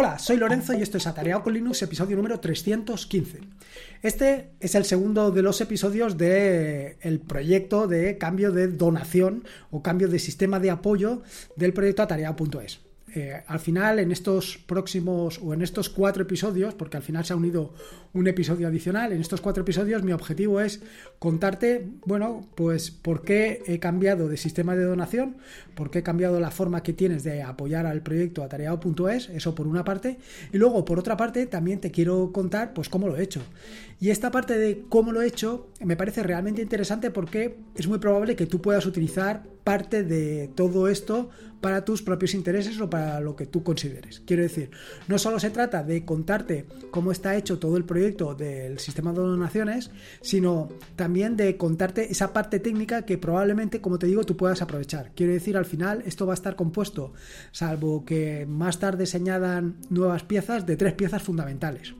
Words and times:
Hola, 0.00 0.16
soy 0.20 0.36
Lorenzo 0.36 0.74
y 0.74 0.80
esto 0.80 0.96
es 0.96 1.08
Atareado 1.08 1.42
con 1.42 1.54
Linux, 1.54 1.82
episodio 1.82 2.14
número 2.14 2.38
315. 2.38 3.40
Este 4.00 4.50
es 4.60 4.76
el 4.76 4.84
segundo 4.84 5.32
de 5.32 5.42
los 5.42 5.60
episodios 5.60 6.16
del 6.16 7.20
proyecto 7.26 7.88
de 7.88 8.16
cambio 8.16 8.52
de 8.52 8.68
donación 8.68 9.42
o 9.72 9.82
cambio 9.82 10.06
de 10.06 10.20
sistema 10.20 10.60
de 10.60 10.70
apoyo 10.70 11.22
del 11.56 11.72
proyecto 11.72 12.04
atareado.es. 12.04 12.87
Al 13.46 13.60
final, 13.60 13.98
en 13.98 14.12
estos 14.12 14.58
próximos 14.58 15.40
o 15.42 15.54
en 15.54 15.62
estos 15.62 15.88
cuatro 15.88 16.22
episodios, 16.22 16.74
porque 16.74 16.96
al 16.96 17.02
final 17.02 17.24
se 17.24 17.32
ha 17.32 17.36
unido 17.36 17.72
un 18.12 18.26
episodio 18.26 18.68
adicional, 18.68 19.12
en 19.12 19.20
estos 19.20 19.40
cuatro 19.40 19.62
episodios 19.62 20.02
mi 20.02 20.12
objetivo 20.12 20.60
es 20.60 20.80
contarte, 21.18 21.88
bueno, 22.04 22.46
pues 22.54 22.90
por 22.90 23.22
qué 23.22 23.62
he 23.66 23.78
cambiado 23.78 24.28
de 24.28 24.36
sistema 24.36 24.76
de 24.76 24.84
donación, 24.84 25.36
por 25.74 25.90
qué 25.90 26.00
he 26.00 26.02
cambiado 26.02 26.40
la 26.40 26.50
forma 26.50 26.82
que 26.82 26.92
tienes 26.92 27.24
de 27.24 27.42
apoyar 27.42 27.86
al 27.86 28.02
proyecto 28.02 28.42
atareado.es, 28.42 29.28
eso 29.30 29.54
por 29.54 29.66
una 29.66 29.84
parte, 29.84 30.18
y 30.52 30.58
luego 30.58 30.84
por 30.84 30.98
otra 30.98 31.16
parte 31.16 31.46
también 31.46 31.80
te 31.80 31.90
quiero 31.90 32.32
contar 32.32 32.72
pues 32.72 32.88
cómo 32.88 33.08
lo 33.08 33.16
he 33.16 33.22
hecho. 33.22 33.42
Y 34.00 34.10
esta 34.10 34.30
parte 34.30 34.56
de 34.56 34.84
cómo 34.88 35.12
lo 35.12 35.22
he 35.22 35.26
hecho 35.26 35.68
me 35.80 35.96
parece 35.96 36.22
realmente 36.22 36.62
interesante 36.62 37.10
porque 37.10 37.56
es 37.74 37.88
muy 37.88 37.98
probable 37.98 38.36
que 38.36 38.46
tú 38.46 38.60
puedas 38.60 38.86
utilizar 38.86 39.42
parte 39.68 40.02
de 40.02 40.48
todo 40.54 40.88
esto 40.88 41.28
para 41.60 41.84
tus 41.84 42.00
propios 42.00 42.32
intereses 42.32 42.80
o 42.80 42.88
para 42.88 43.20
lo 43.20 43.36
que 43.36 43.44
tú 43.44 43.62
consideres. 43.62 44.22
Quiero 44.24 44.42
decir, 44.42 44.70
no 45.08 45.18
solo 45.18 45.38
se 45.38 45.50
trata 45.50 45.82
de 45.82 46.06
contarte 46.06 46.64
cómo 46.90 47.12
está 47.12 47.36
hecho 47.36 47.58
todo 47.58 47.76
el 47.76 47.84
proyecto 47.84 48.34
del 48.34 48.78
sistema 48.78 49.12
de 49.12 49.18
donaciones, 49.18 49.90
sino 50.22 50.70
también 50.96 51.36
de 51.36 51.58
contarte 51.58 52.10
esa 52.10 52.32
parte 52.32 52.60
técnica 52.60 53.02
que 53.02 53.18
probablemente, 53.18 53.82
como 53.82 53.98
te 53.98 54.06
digo, 54.06 54.24
tú 54.24 54.38
puedas 54.38 54.62
aprovechar. 54.62 55.12
Quiero 55.14 55.34
decir, 55.34 55.58
al 55.58 55.66
final 55.66 56.02
esto 56.06 56.24
va 56.24 56.32
a 56.32 56.40
estar 56.40 56.56
compuesto, 56.56 57.12
salvo 57.52 58.06
que 58.06 58.46
más 58.48 58.78
tarde 58.78 59.04
se 59.04 59.18
añadan 59.18 59.76
nuevas 59.90 60.22
piezas, 60.22 60.64
de 60.64 60.78
tres 60.78 60.94
piezas 60.94 61.22
fundamentales. 61.22 61.92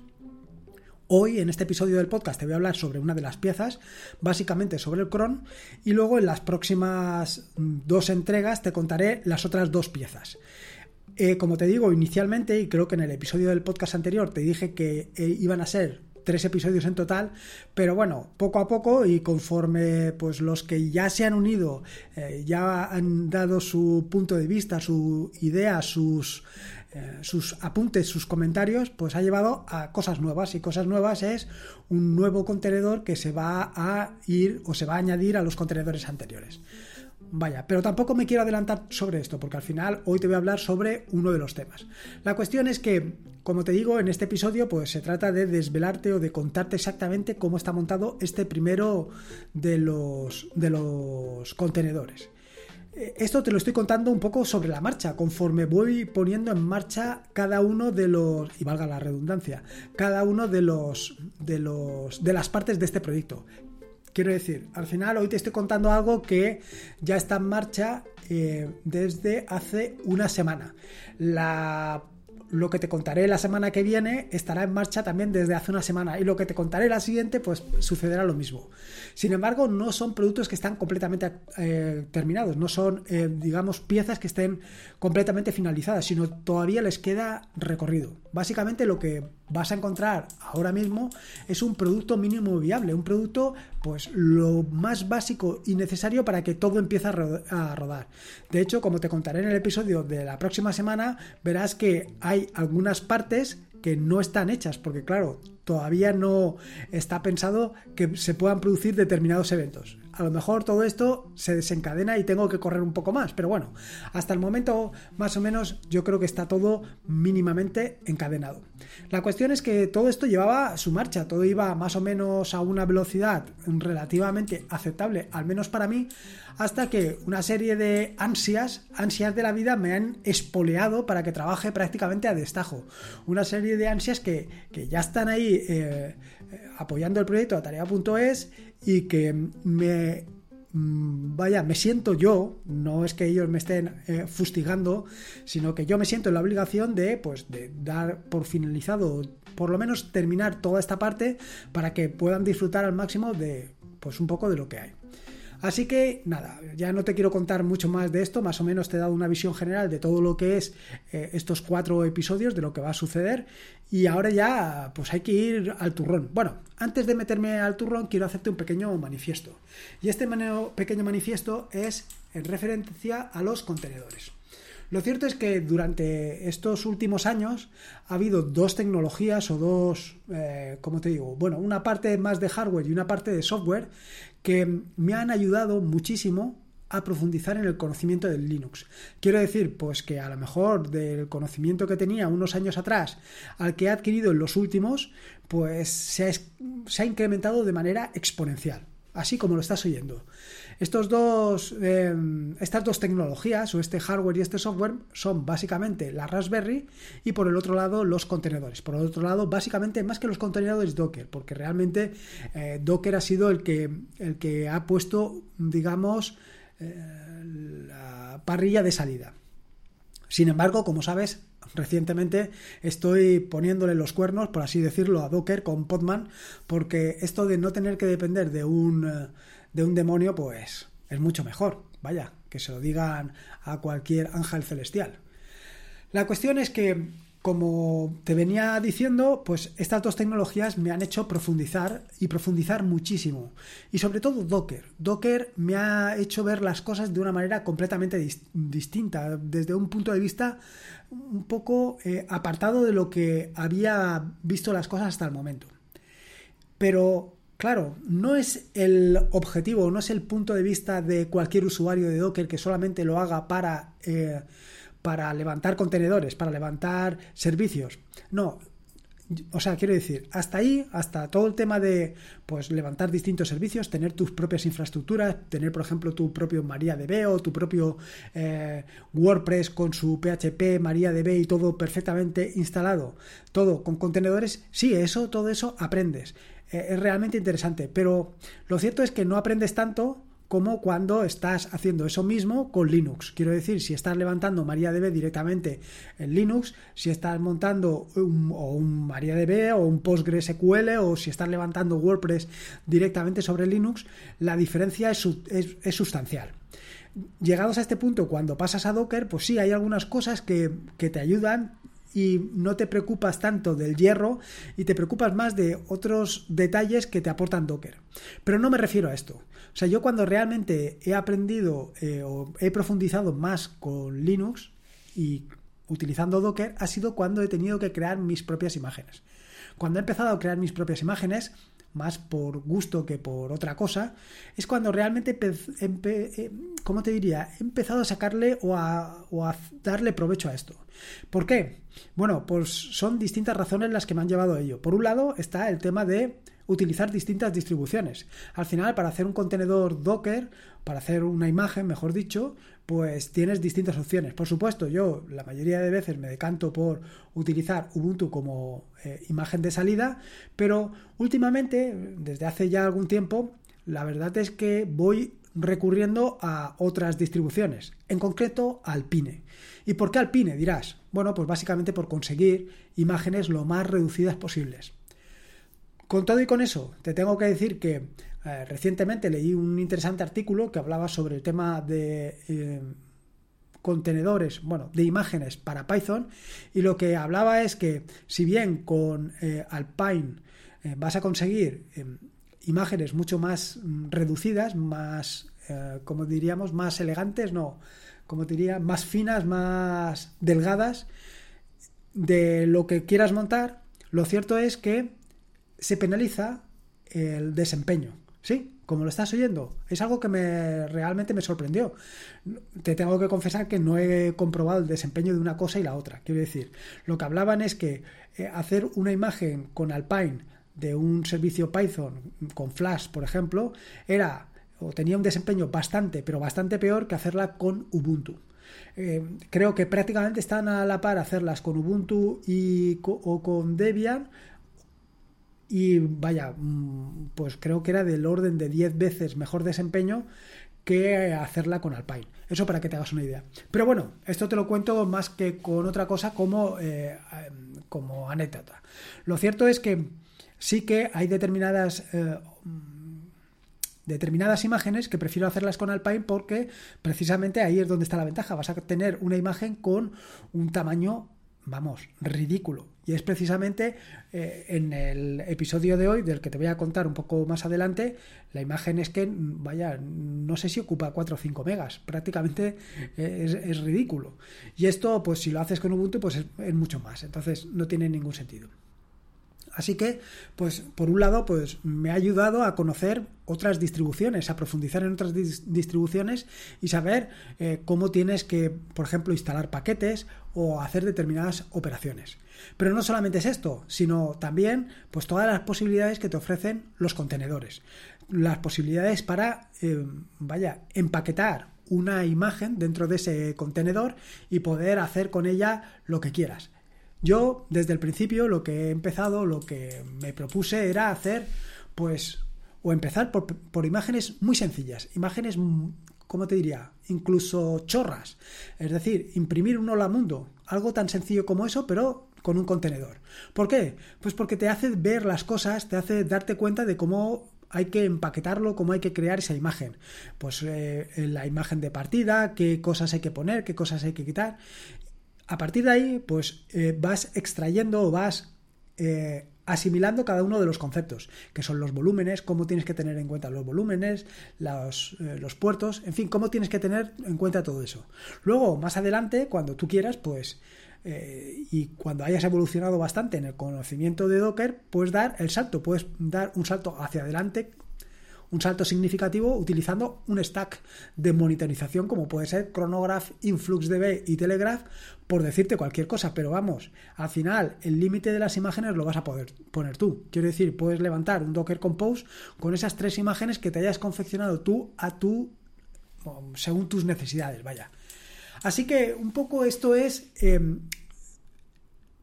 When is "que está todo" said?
116.18-116.82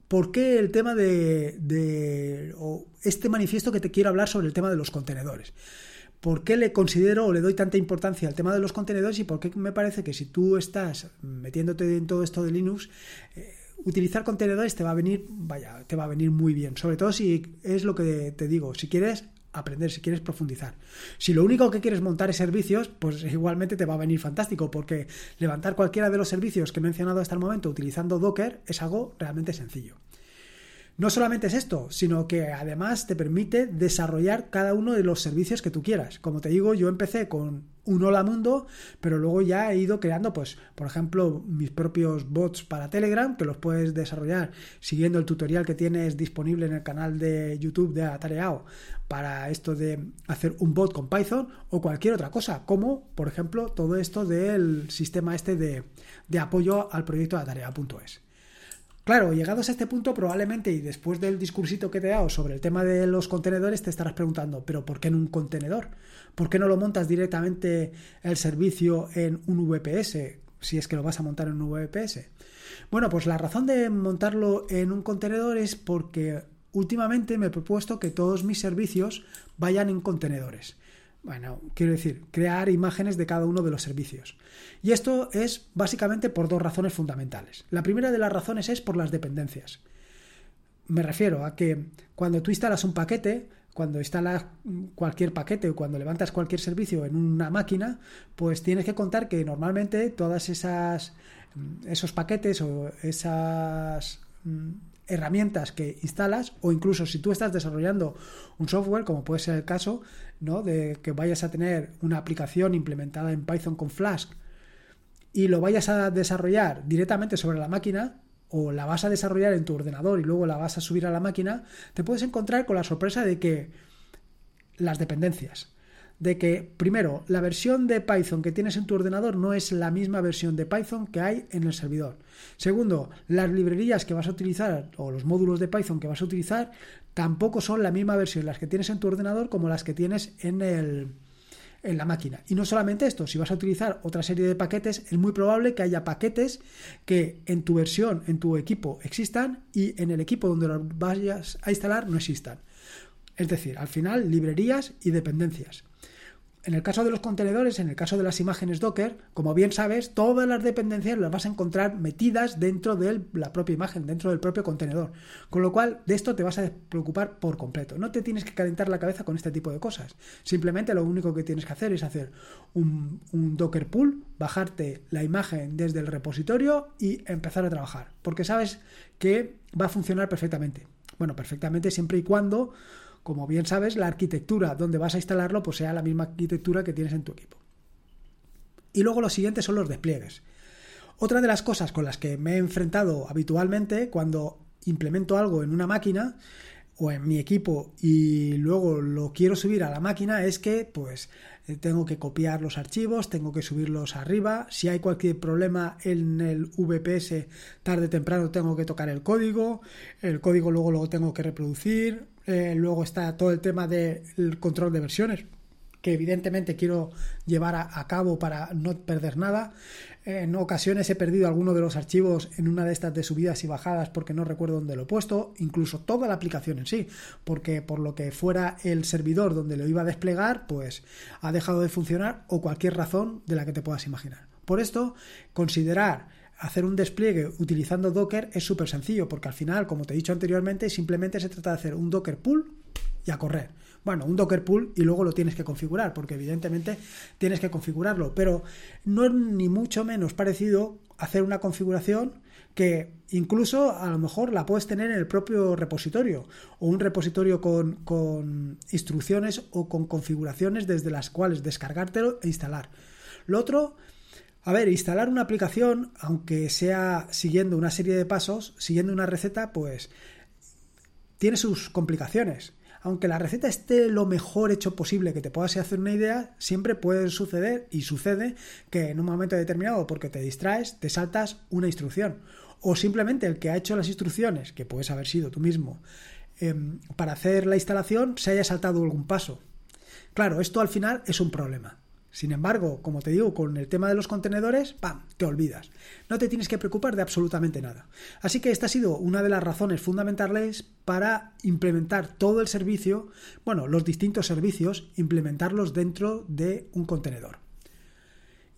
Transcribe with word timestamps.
por 0.07 0.31
qué 0.31 0.59
el 0.59 0.71
tema 0.71 0.95
de, 0.95 1.57
de 1.59 2.53
o 2.57 2.85
este 3.03 3.29
manifiesto 3.29 3.71
que 3.71 3.79
te 3.79 3.91
quiero 3.91 4.09
hablar 4.09 4.27
sobre 4.27 4.47
el 4.47 4.53
tema 4.53 4.69
de 4.69 4.75
los 4.75 4.91
contenedores 4.91 5.53
por 6.25 6.43
qué 6.43 6.57
le 6.57 6.73
considero 6.73 7.27
o 7.27 7.33
le 7.33 7.39
doy 7.39 7.53
tanta 7.53 7.77
importancia 7.77 8.27
al 8.27 8.33
tema 8.33 8.51
de 8.51 8.59
los 8.59 8.73
contenedores 8.73 9.19
y 9.19 9.25
por 9.25 9.39
qué 9.39 9.51
me 9.53 9.71
parece 9.71 10.03
que 10.03 10.11
si 10.11 10.25
tú 10.25 10.57
estás 10.57 11.11
metiéndote 11.21 11.97
en 11.97 12.07
todo 12.07 12.23
esto 12.23 12.41
de 12.43 12.49
Linux, 12.49 12.89
eh, 13.35 13.53
utilizar 13.83 14.23
contenedores 14.23 14.73
te 14.73 14.83
va 14.83 14.89
a 14.89 14.95
venir, 14.95 15.27
vaya, 15.29 15.83
te 15.85 15.95
va 15.95 16.05
a 16.05 16.07
venir 16.07 16.31
muy 16.31 16.55
bien. 16.55 16.75
Sobre 16.77 16.97
todo 16.97 17.11
si 17.11 17.55
es 17.61 17.83
lo 17.83 17.93
que 17.93 18.31
te 18.31 18.47
digo, 18.47 18.73
si 18.73 18.87
quieres 18.87 19.25
aprender, 19.53 19.91
si 19.91 20.01
quieres 20.01 20.19
profundizar. 20.19 20.73
Si 21.19 21.31
lo 21.31 21.43
único 21.43 21.69
que 21.69 21.79
quieres 21.79 22.01
montar 22.01 22.31
es 22.31 22.37
servicios, 22.37 22.87
pues 22.87 23.23
igualmente 23.31 23.77
te 23.77 23.85
va 23.85 23.93
a 23.93 23.97
venir 23.97 24.19
fantástico, 24.19 24.71
porque 24.71 25.05
levantar 25.37 25.75
cualquiera 25.75 26.09
de 26.09 26.17
los 26.17 26.27
servicios 26.27 26.71
que 26.71 26.79
he 26.79 26.83
mencionado 26.83 27.19
hasta 27.19 27.35
el 27.35 27.39
momento 27.39 27.69
utilizando 27.69 28.17
Docker 28.17 28.61
es 28.65 28.81
algo 28.81 29.15
realmente 29.19 29.53
sencillo. 29.53 29.97
No 30.97 31.09
solamente 31.09 31.47
es 31.47 31.53
esto, 31.53 31.87
sino 31.91 32.25
que 32.25 32.53
además 32.53 33.05
te 33.05 33.17
permite 33.17 33.67
desarrollar 33.67 34.49
cada 34.49 34.73
uno 34.73 34.93
de 34.93 35.03
los 35.03 35.21
servicios 35.21 35.61
que 35.61 35.69
tú 35.69 35.83
quieras. 35.83 36.19
Como 36.19 36.39
te 36.39 36.47
digo, 36.47 36.73
yo 36.73 36.87
empecé 36.87 37.27
con 37.27 37.63
un 37.83 38.03
hola 38.03 38.23
mundo, 38.23 38.65
pero 39.01 39.17
luego 39.17 39.41
ya 39.41 39.71
he 39.73 39.77
ido 39.77 39.99
creando, 39.99 40.31
pues, 40.31 40.57
por 40.73 40.87
ejemplo, 40.87 41.43
mis 41.47 41.69
propios 41.69 42.29
bots 42.29 42.63
para 42.63 42.89
Telegram, 42.89 43.35
que 43.35 43.43
los 43.43 43.57
puedes 43.57 43.93
desarrollar 43.93 44.51
siguiendo 44.79 45.19
el 45.19 45.25
tutorial 45.25 45.65
que 45.65 45.75
tienes 45.75 46.15
disponible 46.15 46.65
en 46.65 46.73
el 46.73 46.83
canal 46.83 47.19
de 47.19 47.59
YouTube 47.59 47.93
de 47.93 48.03
Atareao 48.05 48.65
para 49.09 49.49
esto 49.49 49.75
de 49.75 49.99
hacer 50.27 50.55
un 50.59 50.73
bot 50.73 50.93
con 50.93 51.09
Python 51.09 51.49
o 51.69 51.81
cualquier 51.81 52.13
otra 52.13 52.31
cosa, 52.31 52.65
como, 52.65 53.09
por 53.15 53.27
ejemplo, 53.27 53.67
todo 53.67 53.97
esto 53.97 54.25
del 54.25 54.89
sistema 54.89 55.35
este 55.35 55.57
de, 55.57 55.83
de 56.29 56.39
apoyo 56.39 56.91
al 56.91 57.03
proyecto 57.03 57.35
de 57.35 57.43
Atareao.es. 57.43 58.24
Claro, 59.05 59.33
llegados 59.33 59.69
a 59.69 59.71
este 59.71 59.85
punto, 59.85 60.15
probablemente 60.15 60.71
y 60.71 60.81
después 60.81 61.21
del 61.21 61.37
discursito 61.37 61.91
que 61.91 62.01
te 62.01 62.07
he 62.07 62.09
dado 62.09 62.27
sobre 62.27 62.55
el 62.55 62.59
tema 62.59 62.83
de 62.83 63.05
los 63.05 63.27
contenedores, 63.27 63.83
te 63.83 63.91
estarás 63.91 64.13
preguntando, 64.13 64.65
¿pero 64.65 64.83
por 64.83 64.99
qué 64.99 65.09
en 65.09 65.15
un 65.15 65.27
contenedor? 65.27 65.89
¿Por 66.33 66.49
qué 66.49 66.57
no 66.57 66.67
lo 66.67 66.75
montas 66.75 67.07
directamente 67.07 67.91
el 68.23 68.35
servicio 68.35 69.07
en 69.13 69.41
un 69.45 69.69
VPS? 69.69 70.39
Si 70.59 70.79
es 70.79 70.87
que 70.87 70.95
lo 70.95 71.03
vas 71.03 71.19
a 71.19 71.23
montar 71.23 71.47
en 71.47 71.61
un 71.61 71.69
VPS. 71.69 72.31
Bueno, 72.89 73.07
pues 73.09 73.27
la 73.27 73.37
razón 73.37 73.67
de 73.67 73.91
montarlo 73.91 74.65
en 74.71 74.91
un 74.91 75.03
contenedor 75.03 75.59
es 75.59 75.75
porque 75.75 76.41
últimamente 76.71 77.37
me 77.37 77.45
he 77.45 77.51
propuesto 77.51 77.99
que 77.99 78.09
todos 78.09 78.43
mis 78.43 78.59
servicios 78.59 79.23
vayan 79.59 79.89
en 79.89 80.01
contenedores. 80.01 80.77
Bueno, 81.25 81.59
quiero 81.73 81.93
decir, 81.93 82.21
crear 82.29 82.69
imágenes 82.69 83.17
de 83.17 83.25
cada 83.25 83.47
uno 83.47 83.63
de 83.63 83.71
los 83.71 83.81
servicios. 83.81 84.37
Y 84.83 84.91
esto 84.91 85.29
es 85.33 85.65
básicamente 85.73 86.29
por 86.29 86.47
dos 86.47 86.61
razones 86.61 86.93
fundamentales. 86.93 87.65
La 87.71 87.81
primera 87.81 88.11
de 88.11 88.19
las 88.19 88.31
razones 88.31 88.69
es 88.69 88.79
por 88.79 88.95
las 88.95 89.09
dependencias. 89.09 89.79
Me 90.87 91.01
refiero 91.01 91.43
a 91.43 91.55
que 91.55 91.85
cuando 92.13 92.43
tú 92.43 92.51
instalas 92.51 92.83
un 92.83 92.93
paquete, 92.93 93.49
cuando 93.73 93.97
instalas 93.97 94.45
cualquier 94.93 95.33
paquete 95.33 95.67
o 95.67 95.75
cuando 95.75 95.97
levantas 95.97 96.31
cualquier 96.31 96.61
servicio 96.61 97.05
en 97.05 97.15
una 97.15 97.49
máquina, 97.49 97.99
pues 98.35 98.61
tienes 98.61 98.85
que 98.85 98.93
contar 98.93 99.27
que 99.27 99.43
normalmente 99.43 100.11
todas 100.11 100.47
esas 100.49 101.13
esos 101.87 102.11
paquetes 102.11 102.61
o 102.61 102.91
esas 103.01 104.19
mm, 104.19 104.24
herramientas 105.07 105.71
que 105.71 105.97
instalas 106.01 106.53
o 106.61 106.71
incluso 106.71 107.05
si 107.05 107.19
tú 107.19 107.31
estás 107.31 107.53
desarrollando 107.53 108.15
un 108.57 108.69
software, 108.69 109.03
como 109.03 109.23
puede 109.23 109.39
ser 109.39 109.55
el 109.55 109.65
caso, 109.65 110.01
¿no? 110.39 110.63
de 110.63 110.97
que 111.01 111.11
vayas 111.11 111.43
a 111.43 111.51
tener 111.51 111.93
una 112.01 112.17
aplicación 112.17 112.73
implementada 112.73 113.31
en 113.31 113.45
Python 113.45 113.75
con 113.75 113.89
Flask 113.89 114.33
y 115.33 115.47
lo 115.47 115.61
vayas 115.61 115.89
a 115.89 116.11
desarrollar 116.11 116.87
directamente 116.87 117.37
sobre 117.37 117.59
la 117.59 117.67
máquina 117.67 118.21
o 118.49 118.71
la 118.71 118.85
vas 118.85 119.03
a 119.03 119.09
desarrollar 119.09 119.53
en 119.53 119.65
tu 119.65 119.75
ordenador 119.75 120.19
y 120.19 120.23
luego 120.23 120.45
la 120.45 120.57
vas 120.57 120.77
a 120.77 120.81
subir 120.81 121.05
a 121.05 121.11
la 121.11 121.19
máquina, 121.19 121.63
te 121.93 122.03
puedes 122.03 122.23
encontrar 122.23 122.65
con 122.65 122.75
la 122.75 122.83
sorpresa 122.83 123.25
de 123.25 123.39
que 123.39 123.71
las 124.77 124.99
dependencias, 124.99 125.74
de 126.19 126.37
que, 126.37 126.69
primero, 126.77 127.23
la 127.27 127.41
versión 127.41 127.87
de 127.87 128.01
Python 128.01 128.41
que 128.41 128.51
tienes 128.51 128.77
en 128.77 128.85
tu 128.85 128.95
ordenador 128.95 129.35
no 129.35 129.53
es 129.53 129.71
la 129.71 129.91
misma 129.91 130.21
versión 130.21 130.55
de 130.55 130.65
Python 130.65 131.07
que 131.07 131.19
hay 131.19 131.45
en 131.51 131.63
el 131.63 131.73
servidor. 131.73 132.17
Segundo, 132.57 133.09
las 133.27 133.49
librerías 133.49 134.05
que 134.05 134.13
vas 134.13 134.27
a 134.27 134.31
utilizar 134.31 134.89
o 134.97 135.11
los 135.11 135.25
módulos 135.25 135.59
de 135.59 135.67
Python 135.67 135.99
que 135.99 136.07
vas 136.07 136.21
a 136.21 136.25
utilizar 136.25 136.71
tampoco 137.13 137.61
son 137.61 137.83
la 137.83 137.91
misma 137.91 138.15
versión 138.15 138.45
las 138.45 138.59
que 138.59 138.67
tienes 138.67 138.89
en 138.89 138.99
tu 138.99 139.07
ordenador 139.07 139.49
como 139.49 139.69
las 139.69 139.83
que 139.83 139.93
tienes 139.93 140.33
en 140.39 140.61
el 140.61 141.07
en 141.85 141.97
la 141.97 142.05
máquina. 142.05 142.41
Y 142.47 142.55
no 142.55 142.65
solamente 142.65 143.05
esto, 143.05 143.27
si 143.27 143.37
vas 143.37 143.51
a 143.51 143.53
utilizar 143.53 143.99
otra 144.03 144.23
serie 144.23 144.47
de 144.47 144.55
paquetes, 144.55 145.03
es 145.11 145.17
muy 145.17 145.31
probable 145.31 145.75
que 145.75 145.83
haya 145.83 146.03
paquetes 146.03 146.59
que 147.05 147.41
en 147.45 147.61
tu 147.61 147.75
versión, 147.75 148.23
en 148.27 148.39
tu 148.39 148.57
equipo 148.57 148.99
existan 149.03 149.63
y 149.71 150.01
en 150.01 150.11
el 150.11 150.19
equipo 150.19 150.47
donde 150.47 150.67
los 150.67 150.81
vayas 150.97 151.59
a 151.61 151.69
instalar 151.69 152.09
no 152.09 152.17
existan. 152.17 152.57
Es 153.37 153.47
decir, 153.47 153.77
al 153.77 153.87
final, 153.87 154.31
librerías 154.31 154.93
y 155.03 155.11
dependencias. 155.11 155.83
En 156.65 156.73
el 156.73 156.81
caso 156.81 157.03
de 157.03 157.11
los 157.11 157.19
contenedores, 157.19 157.77
en 157.77 157.89
el 157.89 157.95
caso 157.95 158.17
de 158.17 158.23
las 158.23 158.39
imágenes 158.39 158.79
Docker, 158.79 159.17
como 159.35 159.53
bien 159.53 159.71
sabes, 159.71 160.15
todas 160.15 160.47
las 160.47 160.63
dependencias 160.63 161.15
las 161.19 161.29
vas 161.29 161.45
a 161.45 161.49
encontrar 161.49 161.95
metidas 161.95 162.59
dentro 162.59 162.95
de 162.95 163.21
la 163.33 163.53
propia 163.53 163.73
imagen, 163.73 164.07
dentro 164.07 164.31
del 164.31 164.39
propio 164.39 164.63
contenedor. 164.63 165.11
Con 165.51 165.61
lo 165.61 165.71
cual, 165.71 166.01
de 166.07 166.15
esto 166.15 166.35
te 166.35 166.41
vas 166.41 166.57
a 166.57 166.71
preocupar 166.89 167.37
por 167.37 167.57
completo. 167.57 167.99
No 167.99 168.11
te 168.11 168.23
tienes 168.23 168.43
que 168.43 168.55
calentar 168.55 168.89
la 168.89 168.97
cabeza 168.97 169.23
con 169.23 169.35
este 169.35 169.51
tipo 169.51 169.71
de 169.71 169.79
cosas. 169.79 170.15
Simplemente 170.41 170.95
lo 170.95 171.03
único 171.03 171.35
que 171.35 171.43
tienes 171.43 171.67
que 171.67 171.73
hacer 171.73 171.93
es 171.93 172.01
hacer 172.01 172.31
un, 172.73 173.21
Docker 173.31 173.85
pool, 173.85 174.23
bajarte 174.39 175.03
la 175.11 175.23
imagen 175.23 175.77
desde 175.77 175.99
el 175.99 176.07
repositorio 176.07 176.87
y 176.97 177.21
empezar 177.31 177.63
a 177.63 177.69
trabajar. 177.69 178.07
Porque 178.23 178.43
sabes 178.43 178.79
que 179.19 179.57
va 179.79 179.85
a 179.85 179.89
funcionar 179.89 180.29
perfectamente. 180.29 180.87
Bueno, 181.19 181.35
perfectamente 181.35 181.91
siempre 181.91 182.17
y 182.17 182.23
cuando 182.23 182.73
como 183.25 183.47
bien 183.47 183.65
sabes, 183.65 183.95
la 183.95 184.05
arquitectura 184.05 184.75
donde 184.75 184.99
vas 184.99 185.15
a 185.15 185.17
instalarlo 185.17 185.63
pues 185.63 185.77
sea 185.77 185.93
la 185.93 186.03
misma 186.03 186.25
arquitectura 186.25 186.83
que 186.83 186.93
tienes 186.93 187.11
en 187.11 187.23
tu 187.23 187.31
equipo. 187.31 187.57
Y 188.93 189.01
luego 189.01 189.19
los 189.19 189.33
siguientes 189.33 189.65
son 189.65 189.73
los 189.73 189.89
despliegues. 189.89 190.43
Otra 191.17 191.41
de 191.41 191.47
las 191.47 191.63
cosas 191.63 191.91
con 191.91 192.05
las 192.05 192.19
que 192.19 192.37
me 192.37 192.53
he 192.53 192.57
enfrentado 192.57 193.27
habitualmente 193.27 194.11
cuando 194.11 194.59
implemento 194.85 195.39
algo 195.39 195.63
en 195.63 195.71
una 195.71 195.87
máquina 195.87 196.37
o 196.97 197.11
en 197.11 197.27
mi 197.27 197.39
equipo 197.39 197.95
y 197.99 198.57
luego 198.57 199.01
lo 199.01 199.33
quiero 199.33 199.55
subir 199.55 199.83
a 199.83 199.89
la 199.89 199.99
máquina 199.99 200.45
es 200.45 200.59
que 200.59 200.85
pues 200.85 201.31
eh, 201.67 201.77
tengo 201.77 202.05
que 202.05 202.19
copiar 202.19 202.61
los 202.61 202.77
archivos, 202.77 203.31
tengo 203.31 203.51
que 203.51 203.63
subirlos 203.63 204.15
arriba, 204.15 204.67
si 204.69 204.87
hay 204.87 204.99
cualquier 204.99 205.39
problema 205.39 205.97
en 206.03 206.41
el 206.41 206.67
VPS 206.77 207.47
tarde 207.81 208.05
o 208.05 208.09
temprano 208.09 208.51
tengo 208.51 208.75
que 208.75 208.85
tocar 208.85 209.09
el 209.09 209.23
código, 209.23 209.81
el 210.21 210.41
código 210.41 210.69
luego 210.69 210.91
lo 210.91 211.09
tengo 211.09 211.33
que 211.33 211.41
reproducir, 211.41 212.34
eh, 212.45 212.73
luego 212.75 213.03
está 213.03 213.35
todo 213.37 213.51
el 213.51 213.59
tema 213.59 213.87
del 213.87 214.59
control 214.59 214.93
de 214.93 214.99
versiones, 214.99 215.45
que 216.01 216.13
evidentemente 216.13 216.75
quiero 216.75 217.09
llevar 217.47 217.75
a, 217.75 218.07
cabo 218.07 218.37
para 218.37 218.69
no 218.73 218.95
perder 218.95 219.37
nada. 219.37 219.73
En 220.23 220.55
ocasiones 220.55 221.09
he 221.09 221.15
perdido 221.15 221.47
alguno 221.47 221.73
de 221.73 221.81
los 221.81 221.95
archivos 221.95 222.49
en 222.57 222.67
una 222.67 222.85
de 222.85 222.93
estas 222.93 223.13
de 223.13 223.23
subidas 223.23 223.63
y 223.63 223.67
bajadas 223.67 224.09
porque 224.09 224.33
no 224.33 224.43
recuerdo 224.43 224.75
dónde 224.75 224.95
lo 224.95 225.03
he 225.03 225.07
puesto, 225.07 225.53
incluso 225.57 225.99
toda 225.99 226.27
la 226.27 226.35
aplicación 226.35 226.79
en 226.79 226.85
sí, 226.85 227.07
porque 227.43 227.81
por 227.81 227.99
lo 227.99 228.13
que 228.13 228.31
fuera 228.31 228.77
el 228.83 229.05
servidor 229.05 229.55
donde 229.55 229.77
lo 229.77 229.87
iba 229.87 230.01
a 230.01 230.05
desplegar, 230.05 230.67
pues 230.67 231.03
ha 231.41 231.51
dejado 231.51 231.81
de 231.81 231.89
funcionar 231.89 232.45
o 232.47 232.61
cualquier 232.61 232.95
razón 232.95 233.41
de 233.47 233.55
la 233.55 233.65
que 233.65 233.73
te 233.73 233.81
puedas 233.81 234.05
imaginar. 234.05 234.45
Por 234.65 234.79
esto, 234.79 235.15
considerar 235.53 236.27
hacer 236.59 236.85
un 236.85 236.95
despliegue 236.95 237.47
utilizando 237.59 238.11
Docker 238.11 238.49
es 238.53 238.63
súper 238.63 238.87
sencillo, 238.87 239.27
porque 239.27 239.47
al 239.47 239.53
final, 239.53 239.87
como 239.87 240.05
te 240.05 240.13
he 240.13 240.17
dicho 240.17 240.31
anteriormente, 240.31 240.89
simplemente 240.89 241.39
se 241.39 241.49
trata 241.49 241.71
de 241.71 241.75
hacer 241.75 241.95
un 241.95 242.09
Docker 242.09 242.37
pool 242.37 242.71
y 243.25 243.31
a 243.31 243.37
correr. 243.37 243.69
Bueno, 244.03 244.25
un 244.25 244.35
Docker 244.35 244.63
pool 244.63 244.93
y 244.95 245.01
luego 245.01 245.23
lo 245.23 245.33
tienes 245.33 245.55
que 245.55 245.63
configurar, 245.63 246.13
porque 246.13 246.35
evidentemente 246.35 246.97
tienes 247.37 247.59
que 247.59 247.71
configurarlo, 247.71 248.35
pero 248.35 248.63
no 249.03 249.25
es 249.25 249.33
ni 249.33 249.67
mucho 249.67 250.05
menos 250.05 250.33
parecido 250.33 250.99
hacer 251.17 251.41
una 251.41 251.59
configuración 251.59 252.33
que 252.75 253.13
incluso 253.29 253.97
a 253.97 254.09
lo 254.09 254.19
mejor 254.19 254.53
la 254.53 254.65
puedes 254.65 254.85
tener 254.85 255.09
en 255.09 255.17
el 255.17 255.27
propio 255.27 255.75
repositorio 255.75 256.47
o 256.79 256.87
un 256.87 256.99
repositorio 256.99 257.61
con, 257.61 257.95
con 258.03 258.77
instrucciones 258.91 259.63
o 259.71 259.89
con 259.89 260.05
configuraciones 260.05 260.85
desde 260.85 261.09
las 261.09 261.29
cuales 261.29 261.63
descargártelo 261.63 262.39
e 262.43 262.47
instalar. 262.47 262.89
Lo 263.47 263.59
otro, 263.59 263.95
a 264.67 264.73
ver, 264.73 264.89
instalar 264.89 265.29
una 265.29 265.41
aplicación, 265.41 266.11
aunque 266.19 266.71
sea 266.71 267.27
siguiendo 267.29 267.77
una 267.77 267.91
serie 267.91 268.15
de 268.15 268.25
pasos, 268.25 268.73
siguiendo 268.79 269.13
una 269.13 269.27
receta, 269.27 269.71
pues 269.71 270.09
tiene 271.37 271.55
sus 271.55 271.91
complicaciones. 271.91 272.73
Aunque 273.03 273.27
la 273.27 273.37
receta 273.37 273.67
esté 273.67 274.09
lo 274.09 274.25
mejor 274.25 274.71
hecho 274.71 274.95
posible 274.95 275.33
que 275.33 275.41
te 275.41 275.51
puedas 275.51 275.77
hacer 275.77 275.99
una 275.99 276.13
idea, 276.13 276.55
siempre 276.57 276.95
puede 276.95 277.29
suceder 277.29 277.87
y 277.91 278.01
sucede 278.01 278.55
que 278.89 279.11
en 279.11 279.19
un 279.19 279.27
momento 279.27 279.55
determinado, 279.55 280.07
porque 280.07 280.29
te 280.29 280.41
distraes, 280.41 280.99
te 280.99 281.11
saltas 281.11 281.57
una 281.69 281.85
instrucción. 281.85 282.39
O 282.81 282.95
simplemente 282.95 283.45
el 283.45 283.59
que 283.59 283.69
ha 283.69 283.77
hecho 283.77 283.95
las 283.95 284.07
instrucciones, 284.07 284.73
que 284.73 284.87
puedes 284.87 285.11
haber 285.11 285.27
sido 285.27 285.51
tú 285.51 285.59
mismo, 285.59 286.01
em, 286.59 287.01
para 287.15 287.33
hacer 287.33 287.67
la 287.67 287.75
instalación, 287.75 288.39
se 288.39 288.49
haya 288.49 288.63
saltado 288.63 289.03
algún 289.03 289.27
paso. 289.27 289.59
Claro, 290.33 290.59
esto 290.59 290.81
al 290.81 290.87
final 290.87 291.21
es 291.27 291.39
un 291.39 291.51
problema. 291.51 291.99
Sin 292.35 292.51
embargo, 292.51 293.01
como 293.01 293.21
te 293.21 293.31
digo, 293.31 293.53
con 293.53 293.77
el 293.77 293.87
tema 293.87 294.09
de 294.09 294.13
los 294.13 294.27
contenedores, 294.27 294.91
¡pam!, 294.91 295.21
te 295.37 295.45
olvidas. 295.45 295.89
No 296.29 296.37
te 296.37 296.49
tienes 296.49 296.67
que 296.67 296.77
preocupar 296.77 297.15
de 297.15 297.21
absolutamente 297.21 297.81
nada. 297.81 298.09
Así 298.41 298.59
que 298.59 298.71
esta 298.71 298.87
ha 298.87 298.89
sido 298.89 299.15
una 299.15 299.41
de 299.41 299.47
las 299.47 299.63
razones 299.63 300.01
fundamentales 300.01 300.83
para 301.05 301.53
implementar 301.63 302.27
todo 302.27 302.59
el 302.59 302.67
servicio, 302.67 303.29
bueno, 303.63 303.87
los 303.87 304.03
distintos 304.03 304.47
servicios, 304.47 305.07
implementarlos 305.15 305.93
dentro 305.93 306.43
de 306.49 306.89
un 306.91 307.05
contenedor. 307.05 307.59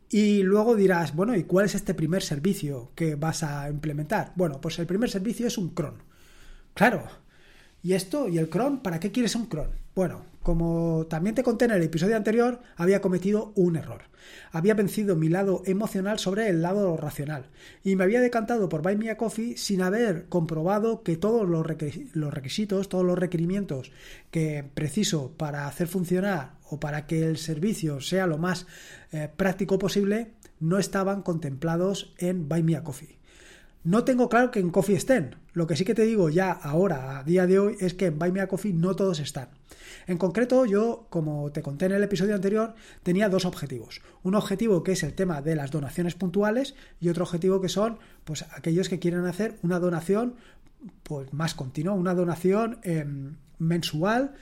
Y 0.07 0.43
luego 0.43 0.75
dirás, 0.75 1.15
bueno, 1.15 1.35
¿y 1.35 1.45
cuál 1.45 1.65
es 1.65 1.73
este 1.73 1.95
primer 1.95 2.21
servicio 2.21 2.91
que 2.93 3.15
vas 3.15 3.41
a 3.41 3.71
implementar? 3.71 4.33
Bueno, 4.35 4.61
pues 4.61 4.77
el 4.77 4.85
primer 4.85 5.09
servicio 5.09 5.47
es 5.47 5.57
un 5.57 5.69
cron. 5.69 6.03
Claro. 6.75 7.07
¿Y 7.81 7.93
esto? 7.93 8.29
¿Y 8.29 8.37
el 8.37 8.49
cron? 8.49 8.83
¿Para 8.83 8.99
qué 8.99 9.11
quieres 9.11 9.33
un 9.33 9.47
cron? 9.47 9.71
Bueno, 9.95 10.21
como 10.47 11.07
también 11.09 11.35
te 11.35 11.43
conté 11.43 11.65
en 11.65 11.71
el 11.71 11.83
episodio 11.83 12.15
anterior, 12.15 12.61
había 12.77 13.01
cometido 13.01 13.51
un 13.55 13.75
error. 13.75 14.03
Había 14.53 14.75
vencido 14.75 15.17
mi 15.17 15.27
lado 15.27 15.61
emocional 15.65 16.19
sobre 16.19 16.47
el 16.47 16.61
lado 16.61 16.95
racional 16.95 17.47
y 17.83 17.97
me 17.97 18.05
había 18.05 18.21
decantado 18.21 18.69
por 18.69 18.81
Buy 18.81 19.13
Coffee 19.17 19.57
sin 19.57 19.81
haber 19.81 20.29
comprobado 20.29 21.03
que 21.03 21.17
todos 21.17 21.45
los 21.49 21.65
requisitos, 21.67 22.87
todos 22.87 23.03
los 23.03 23.19
requerimientos 23.19 23.91
que 24.31 24.63
preciso 24.73 25.33
para 25.35 25.67
hacer 25.67 25.89
funcionar 25.89 26.53
o 26.69 26.79
para 26.79 27.07
que 27.07 27.25
el 27.25 27.35
servicio 27.35 27.99
sea 27.99 28.25
lo 28.25 28.37
más 28.37 28.67
eh, 29.11 29.27
práctico 29.35 29.77
posible 29.77 30.31
no 30.61 30.77
estaban 30.77 31.23
contemplados 31.23 32.13
en 32.19 32.47
Buy 32.47 32.63
Coffee. 32.85 33.16
No 33.88 34.03
tengo 34.03 34.27
claro 34.27 34.51
que 34.51 34.60
en 34.60 34.70
Coffee 34.70 34.98
estén. 34.98 35.38
Lo 35.53 35.65
que 35.65 35.77
sí 35.77 35.86
que 35.86 35.96
te 35.96 36.01
digo 36.01 36.27
ya 36.27 36.51
ahora, 36.51 37.20
a 37.20 37.24
día 37.24 37.48
de 37.48 37.58
hoy, 37.58 37.77
es 37.79 37.94
que 37.94 38.08
en 38.08 38.20
Buy 38.20 38.34
Me 38.34 38.41
a 38.41 38.48
Coffee 38.50 38.74
no 38.74 38.98
todos 38.98 39.22
están. 39.22 39.48
En 40.08 40.17
concreto, 40.17 40.65
yo, 40.65 41.08
como 41.10 41.53
te 41.53 41.62
conté 41.62 41.86
en 41.86 41.94
el 41.94 42.03
episodio 42.03 42.36
anterior, 42.36 42.75
tenía 43.01 43.29
dos 43.29 43.46
objetivos. 43.46 44.01
Un 44.24 44.36
objetivo 44.36 44.84
que 44.84 44.91
es 44.91 45.03
el 45.03 45.13
tema 45.13 45.41
de 45.41 45.56
las 45.56 45.72
donaciones 45.72 46.15
puntuales 46.15 46.75
y 47.00 47.08
otro 47.08 47.24
objetivo 47.24 47.62
que 47.62 47.70
son 47.70 47.98
pues 48.25 48.44
aquellos 48.51 48.89
que 48.89 49.00
quieren 49.00 49.25
hacer 49.25 49.58
una 49.63 49.79
donación 49.79 50.36
pues 51.03 51.32
más 51.32 51.53
continua, 51.53 51.94
una 51.94 52.13
donación 52.13 52.79
em, 52.84 53.38
mensual 53.58 54.34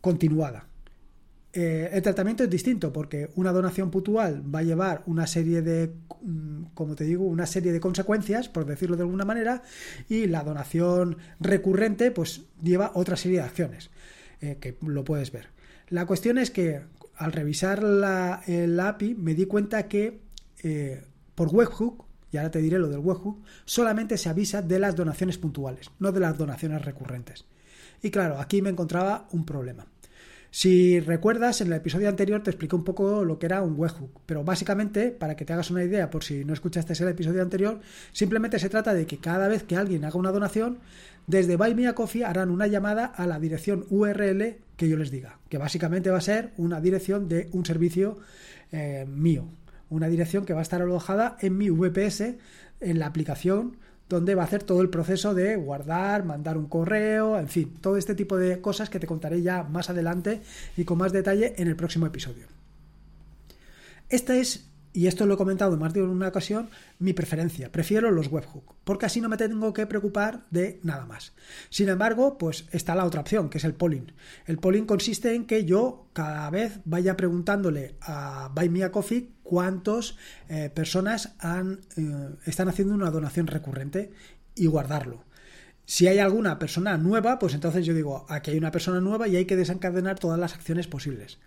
continuada. 0.00 0.66
Eh, 1.56 1.88
el 1.92 2.02
tratamiento 2.02 2.42
es 2.42 2.50
distinto 2.50 2.92
porque 2.92 3.30
una 3.36 3.52
donación 3.52 3.88
puntual 3.88 4.42
va 4.52 4.58
a 4.58 4.62
llevar 4.64 5.04
una 5.06 5.24
serie 5.28 5.62
de, 5.62 5.94
mm, 6.20 6.64
como 6.74 6.96
te 6.96 7.04
digo, 7.04 7.24
una 7.24 7.46
serie 7.46 7.70
de 7.70 7.78
consecuencias, 7.78 8.48
por 8.48 8.66
decirlo 8.66 8.96
de 8.96 9.04
alguna 9.04 9.24
manera, 9.24 9.62
y 10.08 10.26
la 10.26 10.42
donación 10.42 11.16
recurrente 11.38 12.10
pues 12.10 12.42
lleva 12.60 12.90
otra 12.94 13.16
serie 13.16 13.38
de 13.38 13.44
acciones. 13.44 13.90
Eh, 14.40 14.58
que 14.60 14.76
lo 14.82 15.04
puedes 15.04 15.30
ver. 15.30 15.46
La 15.90 16.06
cuestión 16.06 16.38
es 16.38 16.50
que 16.50 16.82
al 17.16 17.30
revisar 17.30 17.84
la, 17.84 18.42
API 18.88 19.14
me 19.14 19.34
di 19.34 19.46
cuenta 19.46 19.86
que 19.86 20.22
eh, 20.64 21.04
por 21.36 21.54
webhook, 21.54 22.04
y 22.32 22.36
ahora 22.36 22.50
te 22.50 22.58
diré 22.58 22.80
lo 22.80 22.88
del 22.88 22.98
webhook, 22.98 23.44
solamente 23.64 24.18
se 24.18 24.28
avisa 24.28 24.60
de 24.60 24.80
las 24.80 24.96
donaciones 24.96 25.38
puntuales, 25.38 25.92
no 26.00 26.10
de 26.10 26.18
las 26.18 26.36
donaciones 26.36 26.84
recurrentes. 26.84 27.44
Y 28.02 28.10
claro, 28.10 28.40
aquí 28.40 28.60
me 28.60 28.70
encontraba 28.70 29.28
un 29.30 29.46
problema. 29.46 29.86
Si 30.56 31.00
recuerdas, 31.00 31.60
en 31.62 31.66
el 31.66 31.72
episodio 31.72 32.08
anterior 32.08 32.40
te 32.40 32.50
expliqué 32.50 32.76
un 32.76 32.84
poco 32.84 33.24
lo 33.24 33.40
que 33.40 33.46
era 33.46 33.60
un 33.60 33.74
webhook, 33.76 34.20
pero 34.24 34.44
básicamente, 34.44 35.10
para 35.10 35.34
que 35.34 35.44
te 35.44 35.52
hagas 35.52 35.72
una 35.72 35.82
idea, 35.82 36.10
por 36.10 36.22
si 36.22 36.44
no 36.44 36.52
escuchaste 36.52 36.92
el 36.92 37.08
episodio 37.08 37.42
anterior, 37.42 37.80
simplemente 38.12 38.60
se 38.60 38.68
trata 38.68 38.94
de 38.94 39.04
que 39.04 39.18
cada 39.18 39.48
vez 39.48 39.64
que 39.64 39.74
alguien 39.74 40.04
haga 40.04 40.16
una 40.16 40.30
donación, 40.30 40.78
desde 41.26 41.56
Buy 41.56 41.74
Me 41.74 41.88
a 41.88 41.96
Coffee 41.96 42.22
harán 42.22 42.50
una 42.50 42.68
llamada 42.68 43.06
a 43.06 43.26
la 43.26 43.40
dirección 43.40 43.84
URL 43.90 44.58
que 44.76 44.88
yo 44.88 44.96
les 44.96 45.10
diga, 45.10 45.40
que 45.48 45.58
básicamente 45.58 46.10
va 46.10 46.18
a 46.18 46.20
ser 46.20 46.52
una 46.56 46.80
dirección 46.80 47.28
de 47.28 47.48
un 47.50 47.66
servicio 47.66 48.18
eh, 48.70 49.06
mío, 49.08 49.48
una 49.90 50.06
dirección 50.06 50.44
que 50.44 50.52
va 50.52 50.60
a 50.60 50.62
estar 50.62 50.80
alojada 50.80 51.36
en 51.40 51.58
mi 51.58 51.68
VPS, 51.68 52.36
en 52.80 52.98
la 53.00 53.06
aplicación 53.06 53.76
donde 54.08 54.34
va 54.34 54.42
a 54.42 54.46
hacer 54.46 54.62
todo 54.62 54.82
el 54.82 54.90
proceso 54.90 55.34
de 55.34 55.56
guardar, 55.56 56.24
mandar 56.24 56.58
un 56.58 56.66
correo, 56.66 57.38
en 57.38 57.48
fin, 57.48 57.74
todo 57.80 57.96
este 57.96 58.14
tipo 58.14 58.36
de 58.36 58.60
cosas 58.60 58.90
que 58.90 59.00
te 59.00 59.06
contaré 59.06 59.42
ya 59.42 59.62
más 59.62 59.90
adelante 59.90 60.42
y 60.76 60.84
con 60.84 60.98
más 60.98 61.12
detalle 61.12 61.54
en 61.56 61.68
el 61.68 61.76
próximo 61.76 62.06
episodio. 62.06 62.46
Esta 64.08 64.36
es 64.36 64.66
y 64.94 65.08
esto 65.08 65.26
lo 65.26 65.34
he 65.34 65.36
comentado 65.36 65.74
en 65.74 65.80
más 65.80 65.92
de 65.92 66.02
una 66.02 66.28
ocasión, 66.28 66.70
mi 67.00 67.12
preferencia. 67.12 67.72
Prefiero 67.72 68.12
los 68.12 68.28
webhook, 68.28 68.76
porque 68.84 69.06
así 69.06 69.20
no 69.20 69.28
me 69.28 69.36
tengo 69.36 69.72
que 69.72 69.86
preocupar 69.86 70.46
de 70.52 70.78
nada 70.84 71.04
más. 71.04 71.32
Sin 71.68 71.88
embargo, 71.88 72.38
pues 72.38 72.66
está 72.70 72.94
la 72.94 73.04
otra 73.04 73.20
opción, 73.20 73.50
que 73.50 73.58
es 73.58 73.64
el 73.64 73.74
polling. 73.74 74.12
El 74.46 74.58
polling 74.58 74.86
consiste 74.86 75.34
en 75.34 75.46
que 75.46 75.64
yo 75.64 76.06
cada 76.12 76.48
vez 76.48 76.78
vaya 76.84 77.16
preguntándole 77.16 77.96
a 78.02 78.52
Buy 78.54 78.68
Me 78.68 78.84
a 78.84 78.92
Coffee 78.92 79.32
cuántas 79.42 80.14
eh, 80.48 80.70
personas 80.72 81.34
eh, 81.96 82.06
están 82.46 82.68
haciendo 82.68 82.94
una 82.94 83.10
donación 83.10 83.48
recurrente 83.48 84.12
y 84.54 84.66
guardarlo. 84.66 85.24
Si 85.86 86.06
hay 86.06 86.20
alguna 86.20 86.60
persona 86.60 86.96
nueva, 86.98 87.40
pues 87.40 87.52
entonces 87.54 87.84
yo 87.84 87.94
digo, 87.94 88.26
aquí 88.28 88.52
hay 88.52 88.58
una 88.58 88.70
persona 88.70 89.00
nueva 89.00 89.26
y 89.26 89.34
hay 89.34 89.44
que 89.44 89.56
desencadenar 89.56 90.20
todas 90.20 90.38
las 90.38 90.54
acciones 90.54 90.86
posibles. 90.86 91.40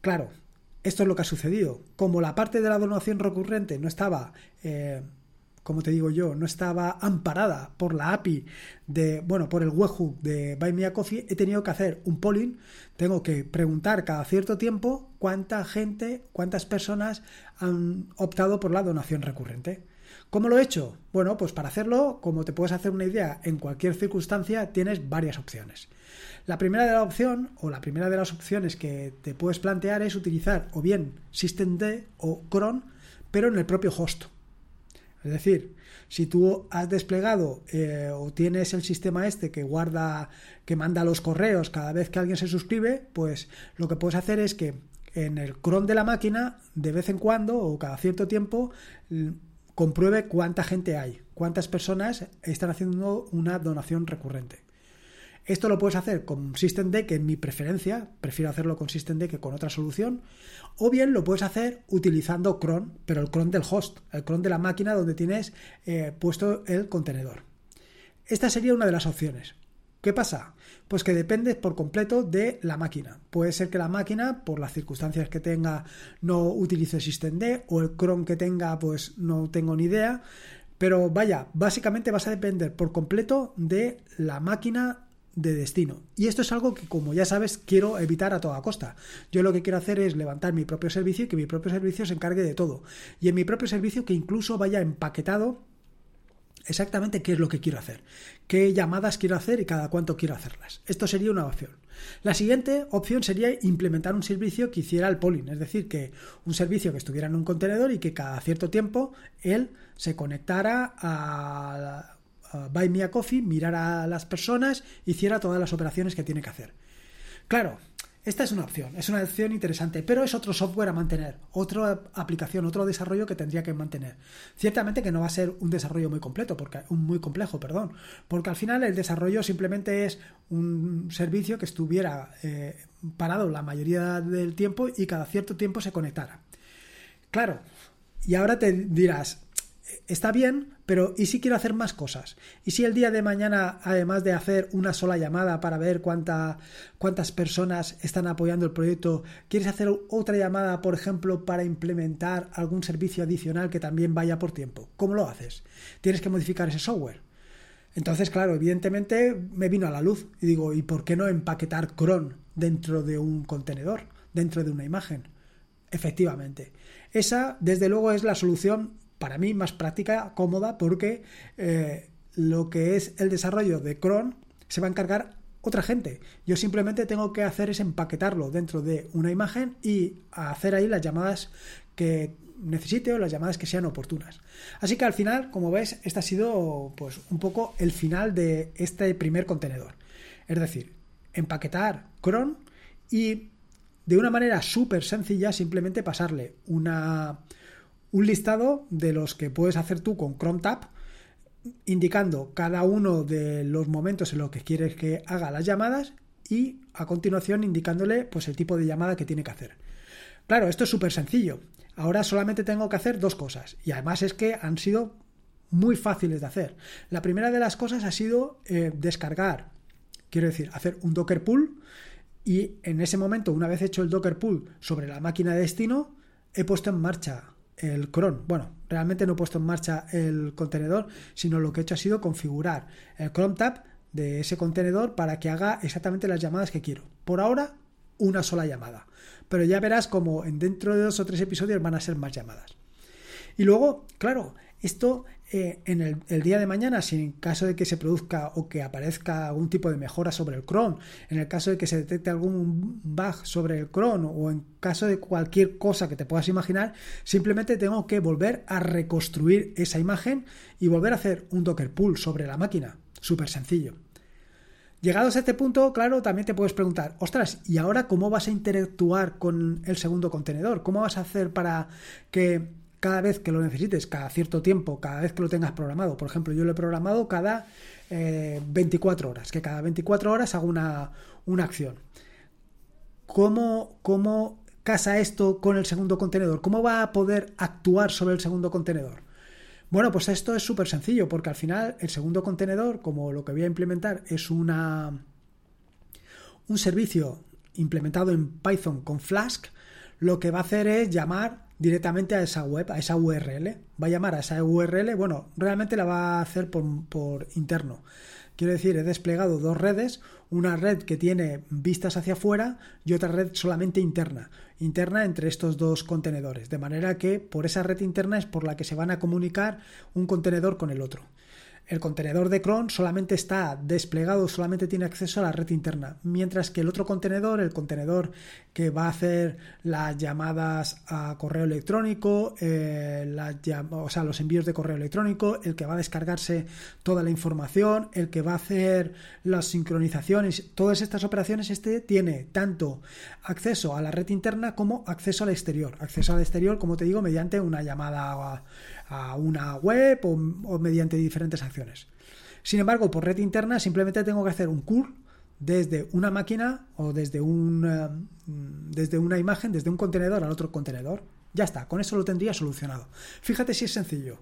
Claro, 0.00 0.30
esto 0.82 1.02
es 1.02 1.08
lo 1.08 1.14
que 1.14 1.22
ha 1.22 1.24
sucedido. 1.24 1.82
Como 1.96 2.20
la 2.20 2.34
parte 2.34 2.60
de 2.60 2.68
la 2.68 2.78
donación 2.78 3.18
recurrente 3.18 3.78
no 3.78 3.88
estaba, 3.88 4.32
eh, 4.62 5.02
como 5.62 5.82
te 5.82 5.90
digo 5.90 6.10
yo, 6.10 6.34
no 6.34 6.46
estaba 6.46 6.98
amparada 7.00 7.70
por 7.76 7.94
la 7.94 8.12
API 8.12 8.46
de, 8.86 9.20
bueno, 9.20 9.48
por 9.48 9.62
el 9.62 9.68
webhook 9.68 10.20
de 10.20 10.56
Buy 10.56 10.72
Me 10.72 10.86
a 10.86 10.92
Coffee, 10.92 11.26
he 11.28 11.36
tenido 11.36 11.62
que 11.62 11.70
hacer 11.70 12.00
un 12.04 12.20
polling. 12.20 12.58
Tengo 12.96 13.22
que 13.22 13.44
preguntar 13.44 14.04
cada 14.04 14.24
cierto 14.24 14.58
tiempo 14.58 15.10
cuánta 15.18 15.64
gente, 15.64 16.24
cuántas 16.32 16.66
personas 16.66 17.22
han 17.58 18.08
optado 18.16 18.60
por 18.60 18.70
la 18.70 18.82
donación 18.82 19.22
recurrente. 19.22 19.89
¿Cómo 20.30 20.48
lo 20.48 20.58
he 20.58 20.62
hecho? 20.62 20.96
Bueno, 21.12 21.36
pues 21.36 21.52
para 21.52 21.68
hacerlo, 21.68 22.20
como 22.22 22.44
te 22.44 22.52
puedes 22.52 22.70
hacer 22.70 22.92
una 22.92 23.04
idea, 23.04 23.40
en 23.42 23.58
cualquier 23.58 23.94
circunstancia 23.94 24.72
tienes 24.72 25.08
varias 25.08 25.38
opciones. 25.38 25.88
La 26.46 26.56
primera 26.56 26.86
de 26.86 26.92
la 26.92 27.02
opción, 27.02 27.50
o 27.56 27.68
la 27.68 27.80
primera 27.80 28.08
de 28.08 28.16
las 28.16 28.32
opciones 28.32 28.76
que 28.76 29.12
te 29.22 29.34
puedes 29.34 29.58
plantear 29.58 30.02
es 30.02 30.14
utilizar 30.14 30.68
o 30.72 30.82
bien 30.82 31.14
systemd 31.32 32.04
o 32.16 32.42
cron, 32.48 32.84
pero 33.32 33.48
en 33.48 33.58
el 33.58 33.66
propio 33.66 33.92
host. 33.96 34.26
Es 35.24 35.32
decir, 35.32 35.74
si 36.08 36.26
tú 36.26 36.68
has 36.70 36.88
desplegado 36.88 37.62
eh, 37.72 38.10
o 38.14 38.32
tienes 38.32 38.72
el 38.72 38.82
sistema 38.82 39.26
este 39.26 39.50
que 39.50 39.64
guarda, 39.64 40.30
que 40.64 40.76
manda 40.76 41.04
los 41.04 41.20
correos 41.20 41.70
cada 41.70 41.92
vez 41.92 42.08
que 42.08 42.20
alguien 42.20 42.36
se 42.36 42.46
suscribe, 42.46 43.02
pues 43.12 43.48
lo 43.76 43.88
que 43.88 43.96
puedes 43.96 44.14
hacer 44.14 44.38
es 44.38 44.54
que 44.54 44.74
en 45.14 45.38
el 45.38 45.56
cron 45.56 45.86
de 45.86 45.94
la 45.96 46.04
máquina, 46.04 46.58
de 46.76 46.92
vez 46.92 47.08
en 47.08 47.18
cuando 47.18 47.58
o 47.58 47.78
cada 47.80 47.96
cierto 47.96 48.28
tiempo, 48.28 48.70
compruebe 49.74 50.26
cuánta 50.26 50.64
gente 50.64 50.96
hay, 50.96 51.20
cuántas 51.34 51.68
personas 51.68 52.26
están 52.42 52.70
haciendo 52.70 53.26
una 53.32 53.58
donación 53.58 54.06
recurrente. 54.06 54.62
Esto 55.46 55.68
lo 55.68 55.78
puedes 55.78 55.96
hacer 55.96 56.24
con 56.24 56.54
SystemD, 56.54 57.06
que 57.06 57.16
en 57.16 57.26
mi 57.26 57.36
preferencia, 57.36 58.10
prefiero 58.20 58.50
hacerlo 58.50 58.76
con 58.76 58.88
SystemD 58.88 59.26
que 59.26 59.40
con 59.40 59.54
otra 59.54 59.70
solución, 59.70 60.22
o 60.76 60.90
bien 60.90 61.12
lo 61.12 61.24
puedes 61.24 61.42
hacer 61.42 61.82
utilizando 61.88 62.60
cron, 62.60 62.98
pero 63.06 63.20
el 63.20 63.30
cron 63.30 63.50
del 63.50 63.62
host, 63.68 63.98
el 64.12 64.24
cron 64.24 64.42
de 64.42 64.50
la 64.50 64.58
máquina 64.58 64.94
donde 64.94 65.14
tienes 65.14 65.52
eh, 65.86 66.12
puesto 66.16 66.64
el 66.66 66.88
contenedor. 66.88 67.44
Esta 68.26 68.48
sería 68.48 68.74
una 68.74 68.86
de 68.86 68.92
las 68.92 69.06
opciones. 69.06 69.54
¿Qué 70.00 70.14
pasa? 70.14 70.54
Pues 70.88 71.04
que 71.04 71.12
depende 71.12 71.54
por 71.54 71.74
completo 71.74 72.22
de 72.22 72.58
la 72.62 72.78
máquina. 72.78 73.20
Puede 73.28 73.52
ser 73.52 73.68
que 73.68 73.78
la 73.78 73.88
máquina, 73.88 74.44
por 74.44 74.58
las 74.58 74.72
circunstancias 74.72 75.28
que 75.28 75.40
tenga, 75.40 75.84
no 76.22 76.48
utilice 76.48 77.00
SystemD 77.00 77.64
o 77.68 77.80
el 77.80 77.92
cron 77.92 78.24
que 78.24 78.36
tenga, 78.36 78.78
pues 78.78 79.18
no 79.18 79.50
tengo 79.50 79.76
ni 79.76 79.84
idea. 79.84 80.22
Pero 80.78 81.10
vaya, 81.10 81.48
básicamente 81.52 82.10
vas 82.10 82.26
a 82.26 82.30
depender 82.30 82.74
por 82.74 82.92
completo 82.92 83.52
de 83.56 83.98
la 84.16 84.40
máquina 84.40 85.06
de 85.34 85.54
destino. 85.54 86.02
Y 86.16 86.26
esto 86.26 86.42
es 86.42 86.50
algo 86.52 86.72
que, 86.72 86.86
como 86.86 87.12
ya 87.12 87.26
sabes, 87.26 87.58
quiero 87.58 87.98
evitar 87.98 88.32
a 88.32 88.40
toda 88.40 88.62
costa. 88.62 88.96
Yo 89.30 89.42
lo 89.42 89.52
que 89.52 89.60
quiero 89.60 89.76
hacer 89.76 90.00
es 90.00 90.16
levantar 90.16 90.54
mi 90.54 90.64
propio 90.64 90.88
servicio 90.88 91.26
y 91.26 91.28
que 91.28 91.36
mi 91.36 91.46
propio 91.46 91.70
servicio 91.70 92.06
se 92.06 92.14
encargue 92.14 92.42
de 92.42 92.54
todo. 92.54 92.82
Y 93.20 93.28
en 93.28 93.34
mi 93.34 93.44
propio 93.44 93.68
servicio 93.68 94.06
que 94.06 94.14
incluso 94.14 94.56
vaya 94.56 94.80
empaquetado 94.80 95.62
exactamente 96.70 97.22
qué 97.22 97.32
es 97.32 97.38
lo 97.38 97.48
que 97.48 97.60
quiero 97.60 97.78
hacer, 97.78 98.00
qué 98.46 98.72
llamadas 98.72 99.18
quiero 99.18 99.36
hacer 99.36 99.60
y 99.60 99.66
cada 99.66 99.90
cuánto 99.90 100.16
quiero 100.16 100.34
hacerlas. 100.34 100.80
Esto 100.86 101.06
sería 101.06 101.30
una 101.30 101.46
opción. 101.46 101.72
La 102.22 102.32
siguiente 102.32 102.86
opción 102.90 103.22
sería 103.22 103.50
implementar 103.62 104.14
un 104.14 104.22
servicio 104.22 104.70
que 104.70 104.80
hiciera 104.80 105.08
el 105.08 105.18
polling, 105.18 105.48
es 105.48 105.58
decir, 105.58 105.88
que 105.88 106.12
un 106.44 106.54
servicio 106.54 106.92
que 106.92 106.98
estuviera 106.98 107.26
en 107.26 107.34
un 107.34 107.44
contenedor 107.44 107.92
y 107.92 107.98
que 107.98 108.14
cada 108.14 108.40
cierto 108.40 108.70
tiempo 108.70 109.12
él 109.42 109.70
se 109.96 110.16
conectara 110.16 110.94
a, 110.96 112.16
Buy 112.72 112.88
Me 112.88 113.02
a 113.02 113.10
Coffee, 113.10 113.42
mirara 113.42 114.02
a 114.02 114.06
las 114.06 114.26
personas, 114.26 114.82
hiciera 115.04 115.38
todas 115.38 115.60
las 115.60 115.72
operaciones 115.72 116.14
que 116.14 116.24
tiene 116.24 116.42
que 116.42 116.50
hacer. 116.50 116.72
Claro, 117.46 117.78
esta 118.30 118.44
es 118.44 118.52
una 118.52 118.62
opción, 118.62 118.94
es 118.96 119.08
una 119.08 119.24
opción 119.24 119.50
interesante, 119.50 120.04
pero 120.04 120.22
es 120.22 120.34
otro 120.34 120.52
software 120.52 120.88
a 120.88 120.92
mantener, 120.92 121.34
otra 121.50 122.00
aplicación, 122.14 122.64
otro 122.64 122.86
desarrollo 122.86 123.26
que 123.26 123.34
tendría 123.34 123.64
que 123.64 123.74
mantener. 123.74 124.18
Ciertamente 124.56 125.02
que 125.02 125.10
no 125.10 125.18
va 125.18 125.26
a 125.26 125.30
ser 125.30 125.52
un 125.58 125.68
desarrollo 125.68 126.08
muy 126.08 126.20
completo, 126.20 126.56
porque 126.56 126.82
muy 126.90 127.18
complejo, 127.18 127.58
perdón, 127.58 127.92
porque 128.28 128.50
al 128.50 128.54
final 128.54 128.84
el 128.84 128.94
desarrollo 128.94 129.42
simplemente 129.42 130.04
es 130.04 130.20
un 130.48 131.08
servicio 131.10 131.58
que 131.58 131.64
estuviera 131.64 132.30
eh, 132.44 132.76
parado 133.16 133.48
la 133.48 133.62
mayoría 133.62 134.20
del 134.20 134.54
tiempo 134.54 134.86
y 134.96 135.06
cada 135.06 135.26
cierto 135.26 135.56
tiempo 135.56 135.80
se 135.80 135.90
conectara. 135.90 136.38
Claro, 137.32 137.58
y 138.24 138.36
ahora 138.36 138.60
te 138.60 138.72
dirás, 138.72 139.40
está 140.06 140.30
bien, 140.30 140.74
pero 140.90 141.14
¿y 141.16 141.26
si 141.26 141.40
quiero 141.40 141.56
hacer 141.56 141.72
más 141.72 141.92
cosas? 141.92 142.36
¿Y 142.64 142.72
si 142.72 142.84
el 142.84 142.94
día 142.94 143.12
de 143.12 143.22
mañana, 143.22 143.78
además 143.84 144.24
de 144.24 144.32
hacer 144.32 144.68
una 144.72 144.92
sola 144.92 145.16
llamada 145.18 145.60
para 145.60 145.78
ver 145.78 146.00
cuánta, 146.00 146.58
cuántas 146.98 147.30
personas 147.30 147.96
están 148.02 148.26
apoyando 148.26 148.66
el 148.66 148.72
proyecto, 148.72 149.22
quieres 149.46 149.68
hacer 149.68 149.88
otra 150.08 150.36
llamada, 150.36 150.82
por 150.82 150.94
ejemplo, 150.94 151.44
para 151.44 151.62
implementar 151.62 152.50
algún 152.54 152.82
servicio 152.82 153.22
adicional 153.22 153.70
que 153.70 153.78
también 153.78 154.16
vaya 154.16 154.40
por 154.40 154.50
tiempo? 154.50 154.88
¿Cómo 154.96 155.14
lo 155.14 155.28
haces? 155.28 155.62
Tienes 156.00 156.20
que 156.20 156.28
modificar 156.28 156.68
ese 156.68 156.80
software. 156.80 157.20
Entonces, 157.94 158.28
claro, 158.28 158.56
evidentemente 158.56 159.40
me 159.54 159.68
vino 159.68 159.86
a 159.86 159.92
la 159.92 160.02
luz 160.02 160.26
y 160.40 160.46
digo, 160.46 160.74
¿y 160.74 160.82
por 160.82 161.04
qué 161.04 161.14
no 161.14 161.28
empaquetar 161.28 161.94
cron 161.94 162.34
dentro 162.56 163.04
de 163.04 163.16
un 163.16 163.44
contenedor, 163.44 164.08
dentro 164.32 164.64
de 164.64 164.72
una 164.72 164.82
imagen? 164.82 165.28
Efectivamente. 165.92 166.72
Esa, 167.12 167.58
desde 167.60 167.88
luego, 167.88 168.10
es 168.10 168.24
la 168.24 168.34
solución 168.34 168.98
para 169.20 169.36
mí 169.36 169.52
más 169.52 169.72
práctica, 169.72 170.32
cómoda, 170.34 170.78
porque 170.78 171.22
eh, 171.58 172.08
lo 172.34 172.70
que 172.70 172.96
es 172.96 173.12
el 173.18 173.28
desarrollo 173.28 173.78
de 173.78 174.00
cron 174.00 174.34
se 174.66 174.80
va 174.80 174.86
a 174.86 174.90
encargar 174.90 175.36
otra 175.60 175.82
gente. 175.82 176.20
Yo 176.46 176.56
simplemente 176.56 177.04
tengo 177.04 177.34
que 177.34 177.42
hacer 177.42 177.68
es 177.68 177.80
empaquetarlo 177.80 178.50
dentro 178.50 178.80
de 178.80 179.10
una 179.12 179.30
imagen 179.30 179.76
y 179.82 180.14
hacer 180.32 180.74
ahí 180.74 180.88
las 180.88 181.02
llamadas 181.02 181.50
que 181.94 182.34
necesite 182.62 183.12
o 183.12 183.18
las 183.18 183.30
llamadas 183.30 183.58
que 183.58 183.66
sean 183.66 183.84
oportunas. 183.84 184.40
Así 184.80 184.96
que 184.96 185.04
al 185.04 185.12
final, 185.12 185.50
como 185.50 185.70
ves, 185.70 186.00
este 186.02 186.18
ha 186.18 186.22
sido 186.22 186.94
pues 186.96 187.20
un 187.28 187.38
poco 187.38 187.74
el 187.76 187.92
final 187.92 188.34
de 188.34 188.72
este 188.74 189.14
primer 189.14 189.44
contenedor. 189.44 189.96
Es 190.48 190.58
decir, 190.58 190.94
empaquetar 191.34 192.06
cron 192.22 192.56
y 193.10 193.50
de 194.06 194.16
una 194.16 194.30
manera 194.30 194.62
súper 194.62 195.04
sencilla 195.04 195.52
simplemente 195.52 196.02
pasarle 196.02 196.54
una 196.68 197.40
un 198.12 198.26
listado 198.26 198.86
de 198.90 199.12
los 199.12 199.34
que 199.34 199.50
puedes 199.50 199.76
hacer 199.76 200.00
tú 200.00 200.16
con 200.16 200.36
Chrome 200.38 200.60
Tab, 200.60 200.88
indicando 201.84 202.52
cada 202.54 202.82
uno 202.82 203.22
de 203.22 203.64
los 203.64 203.88
momentos 203.88 204.32
en 204.32 204.38
los 204.38 204.50
que 204.50 204.62
quieres 204.62 204.94
que 204.96 205.22
haga 205.26 205.50
las 205.50 205.64
llamadas 205.64 206.14
y 206.48 206.80
a 206.94 207.06
continuación 207.06 207.64
indicándole 207.64 208.24
pues 208.24 208.48
el 208.48 208.56
tipo 208.56 208.76
de 208.76 208.86
llamada 208.86 209.16
que 209.16 209.24
tiene 209.24 209.44
que 209.44 209.50
hacer. 209.50 209.76
Claro, 210.46 210.68
esto 210.68 210.84
es 210.84 210.90
súper 210.90 211.12
sencillo. 211.12 211.60
Ahora 211.96 212.24
solamente 212.24 212.64
tengo 212.64 212.88
que 212.88 212.96
hacer 212.96 213.20
dos 213.20 213.36
cosas 213.36 213.76
y 213.84 213.92
además 213.92 214.22
es 214.22 214.34
que 214.34 214.54
han 214.60 214.78
sido 214.78 215.14
muy 215.70 215.96
fáciles 215.96 216.40
de 216.40 216.46
hacer. 216.46 216.76
La 217.10 217.22
primera 217.22 217.50
de 217.50 217.60
las 217.60 217.76
cosas 217.76 218.04
ha 218.04 218.10
sido 218.10 218.60
eh, 218.64 218.90
descargar, 218.94 219.70
quiero 220.30 220.48
decir, 220.48 220.70
hacer 220.72 220.98
un 221.02 221.14
Docker 221.14 221.44
pool 221.44 221.80
y 222.44 222.76
en 222.82 223.00
ese 223.00 223.16
momento, 223.16 223.52
una 223.52 223.68
vez 223.68 223.82
hecho 223.82 224.02
el 224.02 224.10
Docker 224.10 224.38
pool 224.38 224.70
sobre 224.80 225.06
la 225.06 225.20
máquina 225.20 225.54
de 225.54 225.60
destino, 225.60 226.16
he 226.54 226.64
puesto 226.64 226.90
en 226.90 226.96
marcha 226.96 227.50
el 227.80 228.10
cron. 228.10 228.44
Bueno, 228.46 228.70
realmente 228.88 229.26
no 229.26 229.32
he 229.32 229.36
puesto 229.36 229.58
en 229.58 229.64
marcha 229.64 230.06
el 230.12 230.54
contenedor, 230.54 231.08
sino 231.34 231.60
lo 231.60 231.72
que 231.72 231.80
he 231.80 231.82
hecho 231.82 231.94
ha 231.94 231.98
sido 231.98 232.20
configurar 232.20 232.86
el 233.18 233.32
Chrome 233.32 233.54
Tab 233.54 233.84
de 234.12 234.40
ese 234.40 234.56
contenedor 234.56 235.14
para 235.14 235.38
que 235.38 235.50
haga 235.50 235.78
exactamente 235.82 236.28
las 236.28 236.40
llamadas 236.40 236.70
que 236.70 236.80
quiero. 236.80 237.04
Por 237.24 237.40
ahora, 237.40 237.74
una 238.18 238.42
sola 238.42 238.66
llamada. 238.66 239.06
Pero 239.48 239.64
ya 239.64 239.80
verás 239.80 240.08
como 240.08 240.44
en 240.44 240.58
dentro 240.58 240.96
de 240.96 241.02
dos 241.02 241.20
o 241.20 241.26
tres 241.26 241.40
episodios 241.40 241.82
van 241.82 241.94
a 241.94 242.00
ser 242.00 242.16
más 242.16 242.32
llamadas. 242.32 242.76
Y 243.56 243.64
luego, 243.64 244.06
claro, 244.18 244.54
esto 244.80 245.24
eh, 245.52 245.80
en 245.84 246.00
el, 246.00 246.42
día 246.42 246.60
de 246.60 246.66
mañana, 246.66 247.02
si 247.02 247.16
en 247.16 247.32
caso 247.32 247.66
de 247.66 247.74
que 247.74 247.84
se 247.84 247.96
produzca 247.96 248.52
o 248.54 248.68
que 248.68 248.84
aparezca 248.84 249.48
algún 249.48 249.68
tipo 249.68 249.90
de 249.90 249.96
mejora 249.96 250.30
sobre 250.30 250.54
el 250.54 250.64
cron, 250.64 250.98
en 251.28 251.40
el 251.40 251.48
caso 251.48 251.70
de 251.70 251.76
que 251.76 251.88
se 251.88 251.96
detecte 251.96 252.30
algún 252.30 253.00
bug 253.02 253.44
sobre 253.44 253.80
el 253.80 253.88
cron 253.88 254.30
o 254.32 254.50
en 254.52 254.64
caso 254.78 255.08
de 255.08 255.18
cualquier 255.18 255.76
cosa 255.76 256.08
que 256.08 256.14
te 256.14 256.24
puedas 256.24 256.46
imaginar, 256.46 256.92
simplemente 257.24 257.76
tengo 257.76 258.06
que 258.06 258.20
volver 258.20 258.62
a 258.68 258.78
reconstruir 258.78 259.74
esa 259.76 259.98
imagen 259.98 260.44
y 260.78 260.86
volver 260.86 261.12
a 261.12 261.16
hacer 261.16 261.46
un 261.50 261.64
Docker 261.64 261.90
pull 261.90 262.16
sobre 262.16 262.46
la 262.46 262.56
máquina. 262.56 262.96
Súper 263.20 263.48
sencillo. 263.48 263.96
Llegados 265.00 265.34
a 265.34 265.40
este 265.40 265.54
punto, 265.54 265.92
claro, 265.92 266.22
también 266.22 266.46
te 266.46 266.54
puedes 266.54 266.74
preguntar, 266.74 267.16
ostras, 267.18 267.60
¿y 267.64 267.78
ahora 267.78 268.06
cómo 268.06 268.30
vas 268.30 268.46
a 268.46 268.50
interactuar 268.52 269.38
con 269.38 269.82
el 269.84 269.96
segundo 269.96 270.30
contenedor? 270.30 270.84
¿Cómo 270.84 271.00
vas 271.00 271.16
a 271.16 271.22
hacer 271.22 271.52
para 271.52 271.88
que 272.30 272.68
cada 273.00 273.22
vez 273.22 273.40
que 273.40 273.50
lo 273.50 273.62
necesites, 273.62 274.06
cada 274.06 274.28
cierto 274.28 274.62
tiempo, 274.62 275.00
cada 275.00 275.22
vez 275.22 275.32
que 275.32 275.42
lo 275.42 275.48
tengas 275.48 275.72
programado. 275.72 276.16
Por 276.16 276.28
ejemplo, 276.28 276.52
yo 276.52 276.64
lo 276.64 276.72
he 276.72 276.74
programado 276.74 277.26
cada 277.28 277.66
24 278.10 279.26
eh, 279.26 279.30
horas, 279.30 279.50
que 279.50 279.62
cada 279.62 279.80
24 279.80 280.30
horas 280.30 280.54
hago 280.54 280.66
una, 280.66 281.12
acción. 281.58 281.96
¿Cómo, 283.26 283.98
¿Cómo 284.02 284.62
casa 284.82 285.18
esto 285.18 285.60
con 285.60 285.76
el 285.78 285.86
segundo 285.86 286.18
contenedor? 286.18 286.60
¿Cómo 286.60 286.82
va 286.82 287.02
a 287.02 287.12
poder 287.12 287.54
actuar 287.56 288.10
sobre 288.10 288.34
el 288.34 288.40
segundo 288.40 288.70
contenedor? 288.70 289.22
Bueno, 289.88 290.12
pues 290.12 290.28
esto 290.28 290.54
es 290.54 290.62
súper 290.62 290.86
sencillo, 290.86 291.28
porque 291.28 291.48
al 291.48 291.56
final 291.56 291.96
el 292.00 292.10
segundo 292.10 292.42
contenedor, 292.42 293.00
como 293.00 293.32
lo 293.32 293.44
que 293.44 293.52
voy 293.52 293.62
a 293.62 293.66
implementar, 293.66 294.22
es 294.28 294.50
una 294.50 295.24
un 296.68 296.78
servicio 296.78 297.42
implementado 297.74 298.30
en 298.30 298.48
Python 298.48 299.00
con 299.00 299.18
Flask, 299.18 299.66
lo 300.20 300.38
que 300.38 300.52
va 300.52 300.58
a 300.58 300.62
hacer 300.62 300.86
es 300.86 301.10
llamar 301.10 301.69
directamente 301.80 302.36
a 302.36 302.42
esa 302.42 302.62
web, 302.62 302.92
a 302.92 302.98
esa 302.98 303.16
URL. 303.16 303.78
Va 304.00 304.06
a 304.06 304.10
llamar 304.10 304.36
a 304.36 304.40
esa 304.40 304.62
URL, 304.62 305.16
bueno, 305.16 305.48
realmente 305.56 305.96
la 305.96 306.04
va 306.04 306.38
a 306.38 306.42
hacer 306.42 306.70
por, 306.70 306.84
por 307.06 307.48
interno. 307.56 308.04
Quiero 308.54 308.74
decir, 308.74 308.96
he 308.96 309.02
desplegado 309.02 309.58
dos 309.58 309.76
redes, 309.76 310.20
una 310.50 310.76
red 310.76 310.98
que 310.98 311.16
tiene 311.16 311.64
vistas 311.70 312.18
hacia 312.18 312.34
afuera 312.34 312.78
y 313.06 313.14
otra 313.14 313.30
red 313.30 313.50
solamente 313.54 314.00
interna, 314.00 314.50
interna 314.78 315.24
entre 315.24 315.48
estos 315.48 315.78
dos 315.78 316.04
contenedores, 316.04 316.68
de 316.68 316.76
manera 316.76 317.16
que 317.16 317.40
por 317.40 317.64
esa 317.64 317.82
red 317.82 318.00
interna 318.00 318.36
es 318.36 318.44
por 318.44 318.64
la 318.64 318.76
que 318.76 318.84
se 318.84 318.94
van 318.94 319.10
a 319.10 319.18
comunicar 319.18 319.78
un 320.12 320.26
contenedor 320.26 320.76
con 320.76 320.90
el 320.90 321.00
otro. 321.00 321.22
El 321.90 321.98
contenedor 321.98 322.50
de 322.50 322.62
cron 322.62 322.88
solamente 322.88 323.34
está 323.34 323.76
desplegado, 323.82 324.46
solamente 324.46 324.86
tiene 324.86 325.06
acceso 325.06 325.40
a 325.40 325.42
la 325.42 325.50
red 325.50 325.68
interna, 325.70 326.18
mientras 326.22 326.70
que 326.70 326.82
el 326.82 326.88
otro 326.88 327.04
contenedor, 327.04 327.60
el 327.60 327.72
contenedor 327.72 328.30
que 328.72 328.90
va 328.90 329.06
a 329.06 329.08
hacer 329.08 329.56
las 329.82 330.16
llamadas 330.16 331.02
a 331.08 331.34
correo 331.36 331.64
electrónico, 331.64 332.54
eh, 332.60 333.36
o 333.90 334.08
sea, 334.08 334.22
los 334.22 334.38
envíos 334.38 334.64
de 334.66 334.72
correo 334.72 334.94
electrónico, 334.94 335.58
el 335.64 335.74
que 335.74 335.84
va 335.84 335.94
a 335.94 335.96
descargarse 335.96 336.66
toda 337.02 337.24
la 337.24 337.30
información, 337.30 338.08
el 338.12 338.30
que 338.30 338.42
va 338.42 338.52
a 338.52 338.62
hacer 338.62 339.14
las 339.42 339.66
sincronizaciones, 339.66 340.70
todas 340.76 341.02
estas 341.02 341.24
operaciones, 341.24 341.70
este 341.70 342.00
tiene 342.00 342.46
tanto 342.52 343.02
acceso 343.42 343.96
a 343.96 344.00
la 344.00 344.12
red 344.12 344.28
interna 344.28 344.76
como 344.76 345.02
acceso 345.08 345.42
al 345.42 345.50
exterior. 345.50 345.96
Acceso 345.98 346.34
al 346.34 346.40
exterior, 346.40 346.78
como 346.78 346.96
te 346.96 347.04
digo, 347.04 347.20
mediante 347.20 347.58
una 347.58 347.82
llamada 347.82 348.62
a 349.10 349.34
una 349.34 349.76
web 349.76 350.20
o, 350.22 350.78
mediante 350.78 351.16
diferentes 351.16 351.62
acciones. 351.62 352.06
Sin 352.62 352.80
embargo, 352.80 353.10
por 353.10 353.24
red 353.24 353.38
interna 353.38 353.78
simplemente 353.80 354.24
tengo 354.24 354.44
que 354.44 354.50
hacer 354.50 354.68
un 354.68 354.80
curl 354.80 355.14
desde 355.58 356.08
una 356.12 356.30
máquina 356.30 356.86
o 356.96 357.12
desde, 357.12 357.40
un, 357.40 357.84
eh, 357.84 358.08
desde 358.46 359.18
una 359.18 359.38
imagen, 359.38 359.72
desde 359.72 359.90
un 359.90 359.96
contenedor 359.96 360.42
al 360.42 360.50
otro 360.50 360.70
contenedor. 360.70 361.22
Ya 361.52 361.64
está, 361.64 361.88
con 361.88 362.00
eso 362.00 362.16
lo 362.16 362.24
tendría 362.24 362.54
solucionado. 362.54 363.08
Fíjate 363.42 363.74
si 363.74 363.86
es 363.86 363.92
sencillo. 363.92 364.38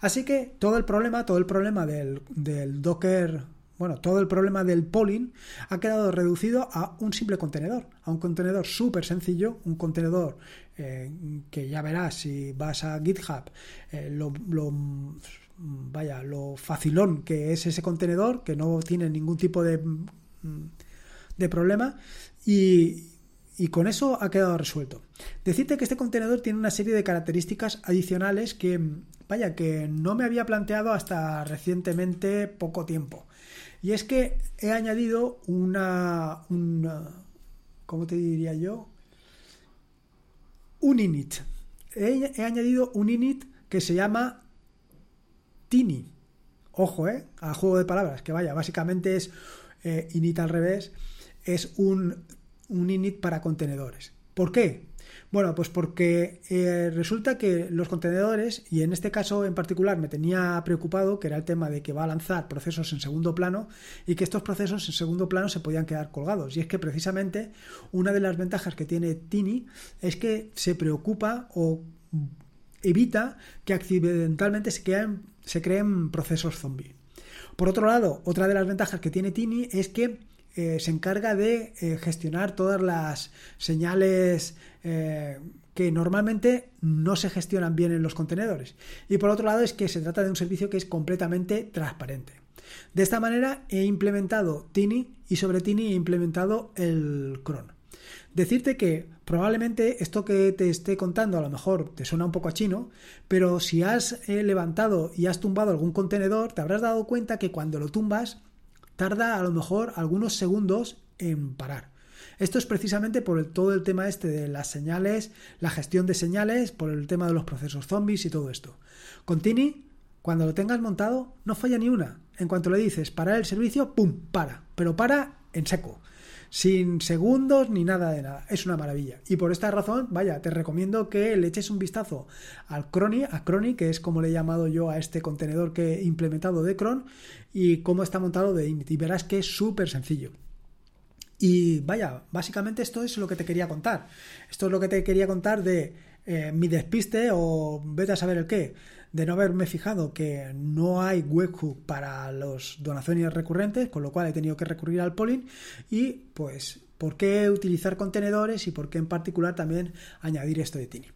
Así 0.00 0.24
que 0.24 0.54
todo 0.58 0.76
el 0.76 0.84
problema, 0.84 1.24
todo 1.24 1.38
el 1.38 1.46
problema 1.46 1.86
del, 1.86 2.22
del 2.28 2.82
Docker 2.82 3.44
bueno, 3.80 3.98
todo 3.98 4.20
el 4.20 4.28
problema 4.28 4.62
del 4.62 4.84
polling 4.84 5.32
ha 5.70 5.80
quedado 5.80 6.12
reducido 6.12 6.68
a 6.70 6.98
un 7.00 7.14
simple 7.14 7.38
contenedor, 7.38 7.86
a 8.02 8.10
un 8.10 8.18
contenedor 8.18 8.66
súper 8.66 9.06
sencillo, 9.06 9.58
un 9.64 9.76
contenedor 9.76 10.36
eh, 10.80 11.10
que 11.50 11.68
ya 11.68 11.82
verás 11.82 12.14
si 12.14 12.52
vas 12.52 12.84
a 12.84 13.00
GitHub, 13.00 13.50
eh, 13.92 14.08
lo, 14.10 14.32
vaya, 15.56 16.22
lo 16.22 16.56
facilón 16.56 17.22
que 17.22 17.52
es 17.52 17.66
ese 17.66 17.82
contenedor, 17.82 18.42
que 18.44 18.56
no 18.56 18.80
tiene 18.80 19.10
ningún 19.10 19.36
tipo 19.36 19.62
de, 19.62 19.80
de 21.36 21.48
problema 21.48 21.96
y, 22.46 23.10
y 23.58 23.68
con 23.68 23.86
eso 23.86 24.22
ha 24.22 24.30
quedado 24.30 24.56
resuelto. 24.56 25.02
Decirte 25.44 25.76
que 25.76 25.84
este 25.84 25.96
contenedor 25.96 26.40
tiene 26.40 26.58
una 26.58 26.70
serie 26.70 26.94
de 26.94 27.04
características 27.04 27.80
adicionales 27.84 28.54
que 28.54 28.80
vaya, 29.28 29.54
que 29.54 29.86
no 29.86 30.14
me 30.14 30.24
había 30.24 30.46
planteado 30.46 30.92
hasta 30.92 31.44
recientemente 31.44 32.48
poco 32.48 32.86
tiempo. 32.86 33.26
Y 33.82 33.92
es 33.92 34.04
que 34.04 34.38
he 34.58 34.72
añadido 34.72 35.40
una, 35.46 36.42
una 36.48 37.08
¿cómo 37.86 38.06
te 38.06 38.14
diría 38.14 38.54
yo? 38.54 38.88
Un 40.80 40.98
init. 40.98 41.34
He, 41.94 42.42
añadido 42.42 42.90
un 42.94 43.08
init 43.08 43.44
que 43.68 43.80
se 43.80 43.94
llama 43.94 44.44
Tini. 45.68 46.12
Ojo, 46.72 47.08
¿eh? 47.08 47.26
A 47.38 47.54
juego 47.54 47.78
de 47.78 47.84
palabras, 47.84 48.22
que 48.22 48.32
vaya, 48.32 48.54
básicamente 48.54 49.16
es 49.16 49.30
eh, 49.84 50.08
init 50.12 50.38
al 50.38 50.48
revés, 50.48 50.92
es 51.44 51.74
un, 51.76 52.24
un 52.68 52.90
init 52.90 53.20
para 53.20 53.40
contenedores. 53.40 54.12
¿Por 54.34 54.52
qué? 54.52 54.89
Bueno, 55.30 55.54
pues 55.54 55.68
porque 55.68 56.40
eh, 56.50 56.90
resulta 56.94 57.38
que 57.38 57.68
los 57.70 57.88
contenedores, 57.88 58.64
y 58.70 58.82
en 58.82 58.92
este 58.92 59.10
caso 59.10 59.44
en 59.44 59.54
particular 59.54 59.96
me 59.96 60.08
tenía 60.08 60.60
preocupado, 60.64 61.20
que 61.20 61.28
era 61.28 61.36
el 61.36 61.44
tema 61.44 61.70
de 61.70 61.82
que 61.82 61.92
va 61.92 62.04
a 62.04 62.06
lanzar 62.06 62.48
procesos 62.48 62.92
en 62.92 63.00
segundo 63.00 63.34
plano 63.34 63.68
y 64.06 64.14
que 64.14 64.24
estos 64.24 64.42
procesos 64.42 64.86
en 64.88 64.94
segundo 64.94 65.28
plano 65.28 65.48
se 65.48 65.60
podían 65.60 65.86
quedar 65.86 66.10
colgados. 66.10 66.56
Y 66.56 66.60
es 66.60 66.66
que 66.66 66.78
precisamente 66.78 67.52
una 67.92 68.12
de 68.12 68.20
las 68.20 68.36
ventajas 68.36 68.74
que 68.74 68.84
tiene 68.84 69.14
Tini 69.14 69.66
es 70.00 70.16
que 70.16 70.50
se 70.54 70.74
preocupa 70.74 71.48
o 71.54 71.82
evita 72.82 73.38
que 73.64 73.74
accidentalmente 73.74 74.70
se, 74.70 75.08
se 75.42 75.62
creen 75.62 76.10
procesos 76.10 76.56
zombie. 76.56 76.94
Por 77.56 77.68
otro 77.68 77.86
lado, 77.86 78.22
otra 78.24 78.48
de 78.48 78.54
las 78.54 78.66
ventajas 78.66 79.00
que 79.00 79.10
tiene 79.10 79.30
Tini 79.30 79.68
es 79.70 79.88
que 79.88 80.18
eh, 80.60 80.78
se 80.78 80.90
encarga 80.90 81.34
de 81.34 81.72
eh, 81.80 81.98
gestionar 81.98 82.54
todas 82.54 82.82
las 82.82 83.30
señales 83.56 84.56
eh, 84.84 85.38
que 85.72 85.90
normalmente 85.90 86.68
no 86.82 87.16
se 87.16 87.30
gestionan 87.30 87.76
bien 87.76 87.92
en 87.92 88.02
los 88.02 88.14
contenedores. 88.14 88.74
Y 89.08 89.16
por 89.16 89.30
otro 89.30 89.46
lado 89.46 89.60
es 89.60 89.72
que 89.72 89.88
se 89.88 90.02
trata 90.02 90.22
de 90.22 90.28
un 90.28 90.36
servicio 90.36 90.68
que 90.68 90.76
es 90.76 90.84
completamente 90.84 91.64
transparente. 91.64 92.34
De 92.92 93.02
esta 93.02 93.20
manera 93.20 93.64
he 93.70 93.84
implementado 93.84 94.68
Tini 94.72 95.14
y 95.28 95.36
sobre 95.36 95.62
Tini 95.62 95.92
he 95.92 95.94
implementado 95.94 96.72
el 96.76 97.40
cron. 97.42 97.72
Decirte 98.34 98.76
que 98.76 99.08
probablemente 99.24 100.02
esto 100.02 100.26
que 100.26 100.52
te 100.52 100.68
esté 100.68 100.96
contando 100.98 101.38
a 101.38 101.40
lo 101.40 101.48
mejor 101.48 101.94
te 101.94 102.04
suena 102.04 102.26
un 102.26 102.32
poco 102.32 102.48
a 102.48 102.52
chino, 102.52 102.90
pero 103.28 103.60
si 103.60 103.82
has 103.82 104.28
levantado 104.28 105.10
y 105.16 105.26
has 105.26 105.40
tumbado 105.40 105.70
algún 105.70 105.92
contenedor, 105.92 106.52
te 106.52 106.60
habrás 106.60 106.82
dado 106.82 107.06
cuenta 107.06 107.38
que 107.38 107.50
cuando 107.50 107.80
lo 107.80 107.88
tumbas 107.88 108.42
tarda 109.00 109.38
a 109.38 109.42
lo 109.42 109.50
mejor 109.50 109.94
algunos 109.96 110.36
segundos 110.36 110.98
en 111.16 111.54
parar. 111.54 111.88
Esto 112.38 112.58
es 112.58 112.66
precisamente 112.66 113.22
por 113.22 113.42
todo 113.46 113.72
el 113.72 113.82
tema 113.82 114.06
este 114.06 114.28
de 114.28 114.46
las 114.46 114.66
señales, 114.66 115.30
la 115.58 115.70
gestión 115.70 116.04
de 116.04 116.12
señales, 116.12 116.70
por 116.70 116.90
el 116.90 117.06
tema 117.06 117.26
de 117.26 117.32
los 117.32 117.44
procesos 117.44 117.86
zombies 117.86 118.26
y 118.26 118.30
todo 118.30 118.50
esto. 118.50 118.76
Con 119.24 119.40
Tini, 119.40 119.86
cuando 120.20 120.44
lo 120.44 120.52
tengas 120.52 120.82
montado, 120.82 121.32
no 121.46 121.54
falla 121.54 121.78
ni 121.78 121.88
una. 121.88 122.18
En 122.36 122.46
cuanto 122.46 122.68
le 122.68 122.76
dices 122.76 123.10
parar 123.10 123.36
el 123.36 123.46
servicio, 123.46 123.94
¡pum! 123.94 124.12
para. 124.32 124.64
Pero 124.74 124.94
para 124.96 125.38
en 125.54 125.66
seco 125.66 125.98
sin 126.50 127.00
segundos 127.00 127.70
ni 127.70 127.84
nada 127.84 128.10
de 128.12 128.22
nada. 128.22 128.44
Es 128.50 128.66
una 128.66 128.76
maravilla. 128.76 129.20
Y 129.28 129.36
por 129.36 129.52
esta 129.52 129.70
razón, 129.70 130.08
vaya, 130.10 130.42
te 130.42 130.50
recomiendo 130.50 131.08
que 131.08 131.36
le 131.36 131.46
eches 131.46 131.70
un 131.70 131.78
vistazo 131.78 132.26
al 132.66 132.90
Crony, 132.90 133.24
a 133.30 133.44
Crony, 133.44 133.74
que 133.74 133.88
es 133.88 134.00
como 134.00 134.20
le 134.20 134.28
he 134.28 134.32
llamado 134.32 134.66
yo 134.68 134.90
a 134.90 134.98
este 134.98 135.22
contenedor 135.22 135.72
que 135.72 135.94
he 135.94 136.02
implementado 136.02 136.62
de 136.62 136.76
Cron, 136.76 137.06
y 137.54 137.78
cómo 137.78 138.02
está 138.02 138.18
montado 138.18 138.52
de 138.52 138.68
Init. 138.68 138.90
Y 138.90 138.96
verás 138.96 139.24
que 139.24 139.38
es 139.38 139.46
súper 139.46 139.88
sencillo. 139.88 140.32
Y 141.38 141.80
vaya, 141.80 142.24
básicamente 142.32 142.82
esto 142.82 143.02
es 143.02 143.16
lo 143.16 143.26
que 143.26 143.36
te 143.36 143.46
quería 143.46 143.68
contar. 143.68 144.08
Esto 144.50 144.66
es 144.66 144.72
lo 144.72 144.80
que 144.80 144.88
te 144.88 145.02
quería 145.02 145.26
contar 145.26 145.62
de 145.62 145.94
eh, 146.26 146.52
mi 146.52 146.68
despiste 146.68 147.30
o 147.32 147.82
vete 147.84 148.12
a 148.12 148.16
saber 148.16 148.38
el 148.38 148.46
qué 148.46 148.74
de 149.12 149.26
no 149.26 149.32
haberme 149.32 149.66
fijado 149.66 150.12
que 150.12 150.52
no 150.54 151.02
hay 151.02 151.22
webhook 151.22 151.84
para 151.84 152.30
los 152.32 152.78
donaciones 152.80 153.32
recurrentes, 153.32 153.88
con 153.88 154.02
lo 154.02 154.12
cual 154.12 154.28
he 154.28 154.32
tenido 154.32 154.56
que 154.56 154.64
recurrir 154.64 155.00
al 155.00 155.14
polling 155.14 155.46
y 155.90 156.12
pues 156.34 156.80
por 156.96 157.16
qué 157.16 157.50
utilizar 157.50 157.96
contenedores 157.96 158.66
y 158.68 158.70
por 158.70 158.88
qué 158.88 158.98
en 158.98 159.06
particular 159.06 159.54
también 159.54 159.94
añadir 160.20 160.60
esto 160.60 160.78
de 160.78 160.86
Tini. 160.86 161.08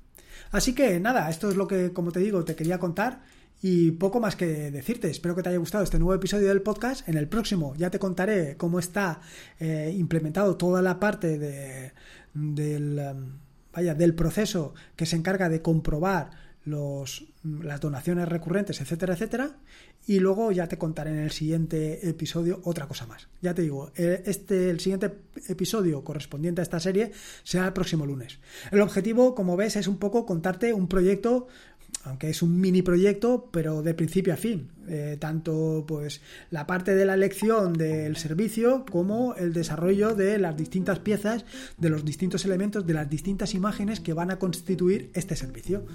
Así 0.51 0.75
que 0.75 0.99
nada, 0.99 1.31
esto 1.31 1.51
es 1.51 1.57
lo 1.57 1.69
que, 1.69 1.93
como 1.93 2.11
te 2.11 2.21
digo, 2.21 2.45
te 2.45 2.57
quería 2.57 2.79
contar 2.79 3.23
y 3.63 3.93
poco 3.93 4.19
más 4.19 4.35
que 4.35 4.71
decirte. 4.71 5.11
Espero 5.11 5.35
que 5.37 5.43
te 5.43 5.51
haya 5.51 5.59
gustado 5.59 5.85
este 5.85 5.99
nuevo 5.99 6.15
episodio 6.15 6.49
del 6.49 6.63
podcast. 6.63 7.09
En 7.09 7.17
el 7.17 7.29
próximo 7.29 7.75
ya 7.77 7.91
te 7.91 7.99
contaré 7.99 8.57
cómo 8.57 8.79
está 8.79 9.21
eh, 9.61 9.95
implementado 9.97 10.57
toda 10.57 10.83
la 10.83 10.99
parte 10.99 11.39
de, 11.39 11.93
del, 12.35 12.99
um, 12.99 13.44
vaya, 13.75 13.95
del 13.95 14.15
proceso 14.15 14.75
que 14.97 15.07
se 15.07 15.17
encarga 15.17 15.49
de 15.49 15.63
comprobar 15.63 16.31
los, 16.65 17.27
las 17.43 17.81
donaciones 17.81 18.29
recurrentes, 18.29 18.81
etcétera, 18.81 19.15
etcétera. 19.15 19.57
Y 20.07 20.19
luego 20.19 20.53
ya 20.53 20.67
te 20.67 20.77
contaré 20.77 21.11
en 21.11 21.19
el 21.19 21.31
siguiente 21.31 22.09
episodio 22.09 22.61
otra 22.65 22.87
cosa 22.87 23.07
más. 23.07 23.29
Ya 23.41 23.55
te 23.55 23.63
digo, 23.63 23.91
eh, 23.97 24.23
este, 24.27 24.69
el 24.69 24.81
siguiente 24.81 25.13
episodio 25.49 26.05
correspondiente 26.05 26.61
a 26.61 26.65
esta 26.65 26.81
serie 26.81 27.13
será 27.43 27.67
el 27.67 27.73
próximo 27.73 28.05
lunes. 28.05 28.39
El 28.71 28.83
objetivo, 28.83 29.35
como 29.35 29.57
ves, 29.57 29.77
es 29.77 29.89
un 29.89 29.99
poco 29.99 30.27
contarte 30.27 30.75
un 30.75 30.89
proyecto 30.89 31.49
aunque 32.05 32.31
es 32.31 32.43
un 32.43 32.61
mini 32.61 32.83
proyecto, 32.83 33.49
pero 33.51 33.83
de 33.83 33.95
principio 33.95 34.33
a 34.35 34.37
fin. 34.37 34.71
Eh, 34.87 35.17
tanto 35.19 35.85
pues 35.89 36.21
la 36.51 36.67
parte 36.67 36.95
de 36.95 37.07
la 37.07 37.15
elección 37.15 37.73
del 37.73 38.17
servicio 38.17 38.85
como 38.91 39.35
el 39.35 39.55
desarrollo 39.55 40.15
de 40.15 40.39
las 40.39 40.57
distintas 40.57 40.99
piezas, 40.99 41.47
de 41.79 41.89
los 41.89 42.05
distintos 42.05 42.45
elementos, 42.45 42.87
de 42.87 42.93
las 42.93 43.09
distintas 43.09 43.55
imágenes 43.55 44.01
que 44.01 44.13
van 44.13 44.31
a 44.31 44.39
constituir 44.39 45.11
este 45.15 45.37
servicio. 45.37 45.87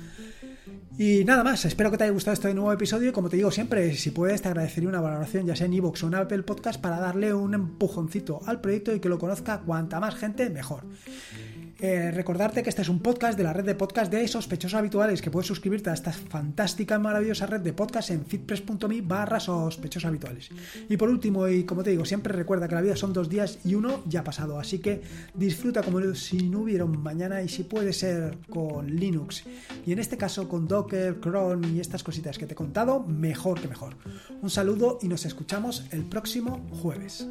Y 0.98 1.24
nada 1.24 1.46
más, 1.46 1.64
espero 1.64 1.92
que 1.92 1.98
te 1.98 2.04
haya 2.04 2.14
gustado 2.14 2.34
este 2.34 2.54
nuevo 2.54 2.74
episodio. 2.74 3.14
Como 3.14 3.30
te 3.30 3.38
digo 3.38 3.52
siempre, 3.52 3.96
si 3.96 4.12
puedes, 4.12 4.42
te 4.42 4.50
agradecería 4.50 4.90
una 4.90 5.00
valoración, 5.00 5.46
ya 5.46 5.56
sea 5.56 5.68
en 5.68 5.74
iVoox 5.74 6.04
o 6.04 6.08
en 6.08 6.16
Apple 6.16 6.44
Podcast, 6.44 6.82
para 6.82 7.00
darle 7.00 7.34
un 7.34 7.54
empujoncito 7.54 8.42
al 8.46 8.60
proyecto 8.60 8.94
y 8.94 9.00
que 9.00 9.08
lo 9.08 9.18
conozca 9.18 9.62
cuanta 9.62 10.00
más 10.00 10.16
gente, 10.16 10.50
mejor. 10.50 10.84
Eh, 11.82 12.12
recordarte 12.12 12.62
que 12.62 12.70
este 12.70 12.82
es 12.82 12.90
un 12.90 13.00
podcast 13.00 13.38
de 13.38 13.44
la 13.44 13.54
red 13.54 13.64
de 13.64 13.76
podcast 13.76 14.12
de 14.12 14.28
sospechosos 14.28 14.78
habituales, 14.78 15.22
que 15.22 15.32
puedes 15.32 15.48
suscribirte 15.48 15.90
a 15.90 15.94
esta 15.94 16.12
fantástica 16.12 17.00
maravillosa 17.00 17.46
red 17.46 17.62
de 17.62 17.72
podcast 17.72 18.12
en 18.12 18.26
fitpress.me 18.26 19.02
barra 19.02 19.40
habituales. 19.40 20.50
Y 20.90 20.98
por 20.98 21.10
último, 21.10 21.48
y 21.48 21.64
como 21.64 21.84
te 21.84 21.92
digo, 21.92 22.04
siempre 22.04 22.34
recuerda 22.34 22.68
que 22.68 22.76
la 22.76 22.82
vida 22.82 22.96
son 22.98 23.14
dos 23.14 23.30
días 23.30 23.60
y 23.64 23.76
uno 23.76 24.04
ya 24.08 24.22
ha 24.22 24.24
pasado, 24.24 24.60
así 24.60 24.80
que 24.80 25.02
disfruta 25.34 25.82
como 25.82 26.00
si 26.16 26.50
no 26.50 26.62
hubiera 26.62 26.84
un 26.84 27.02
mañana 27.02 27.42
y 27.42 27.48
si 27.48 27.64
puede 27.64 27.94
ser 27.94 28.38
con 28.50 28.96
Linux 28.96 29.44
y 29.86 29.94
en 29.94 30.00
este 30.00 30.18
caso 30.18 30.50
con 30.50 30.68
Docker, 30.68 31.20
Cron 31.20 31.76
y 31.76 31.80
estas 31.80 32.04
cositas 32.04 32.38
que 32.38 32.46
te 32.46 32.54
he 32.54 32.56
contado, 32.56 33.06
mejor 33.06 33.62
que 33.62 33.68
mejor. 33.68 33.96
Un 34.42 34.50
saludo 34.50 35.00
y 35.02 35.08
nos 35.08 35.26
escuchamos 35.26 35.86
el 35.92 36.04
próximo 36.04 36.68
jueves. 36.82 37.28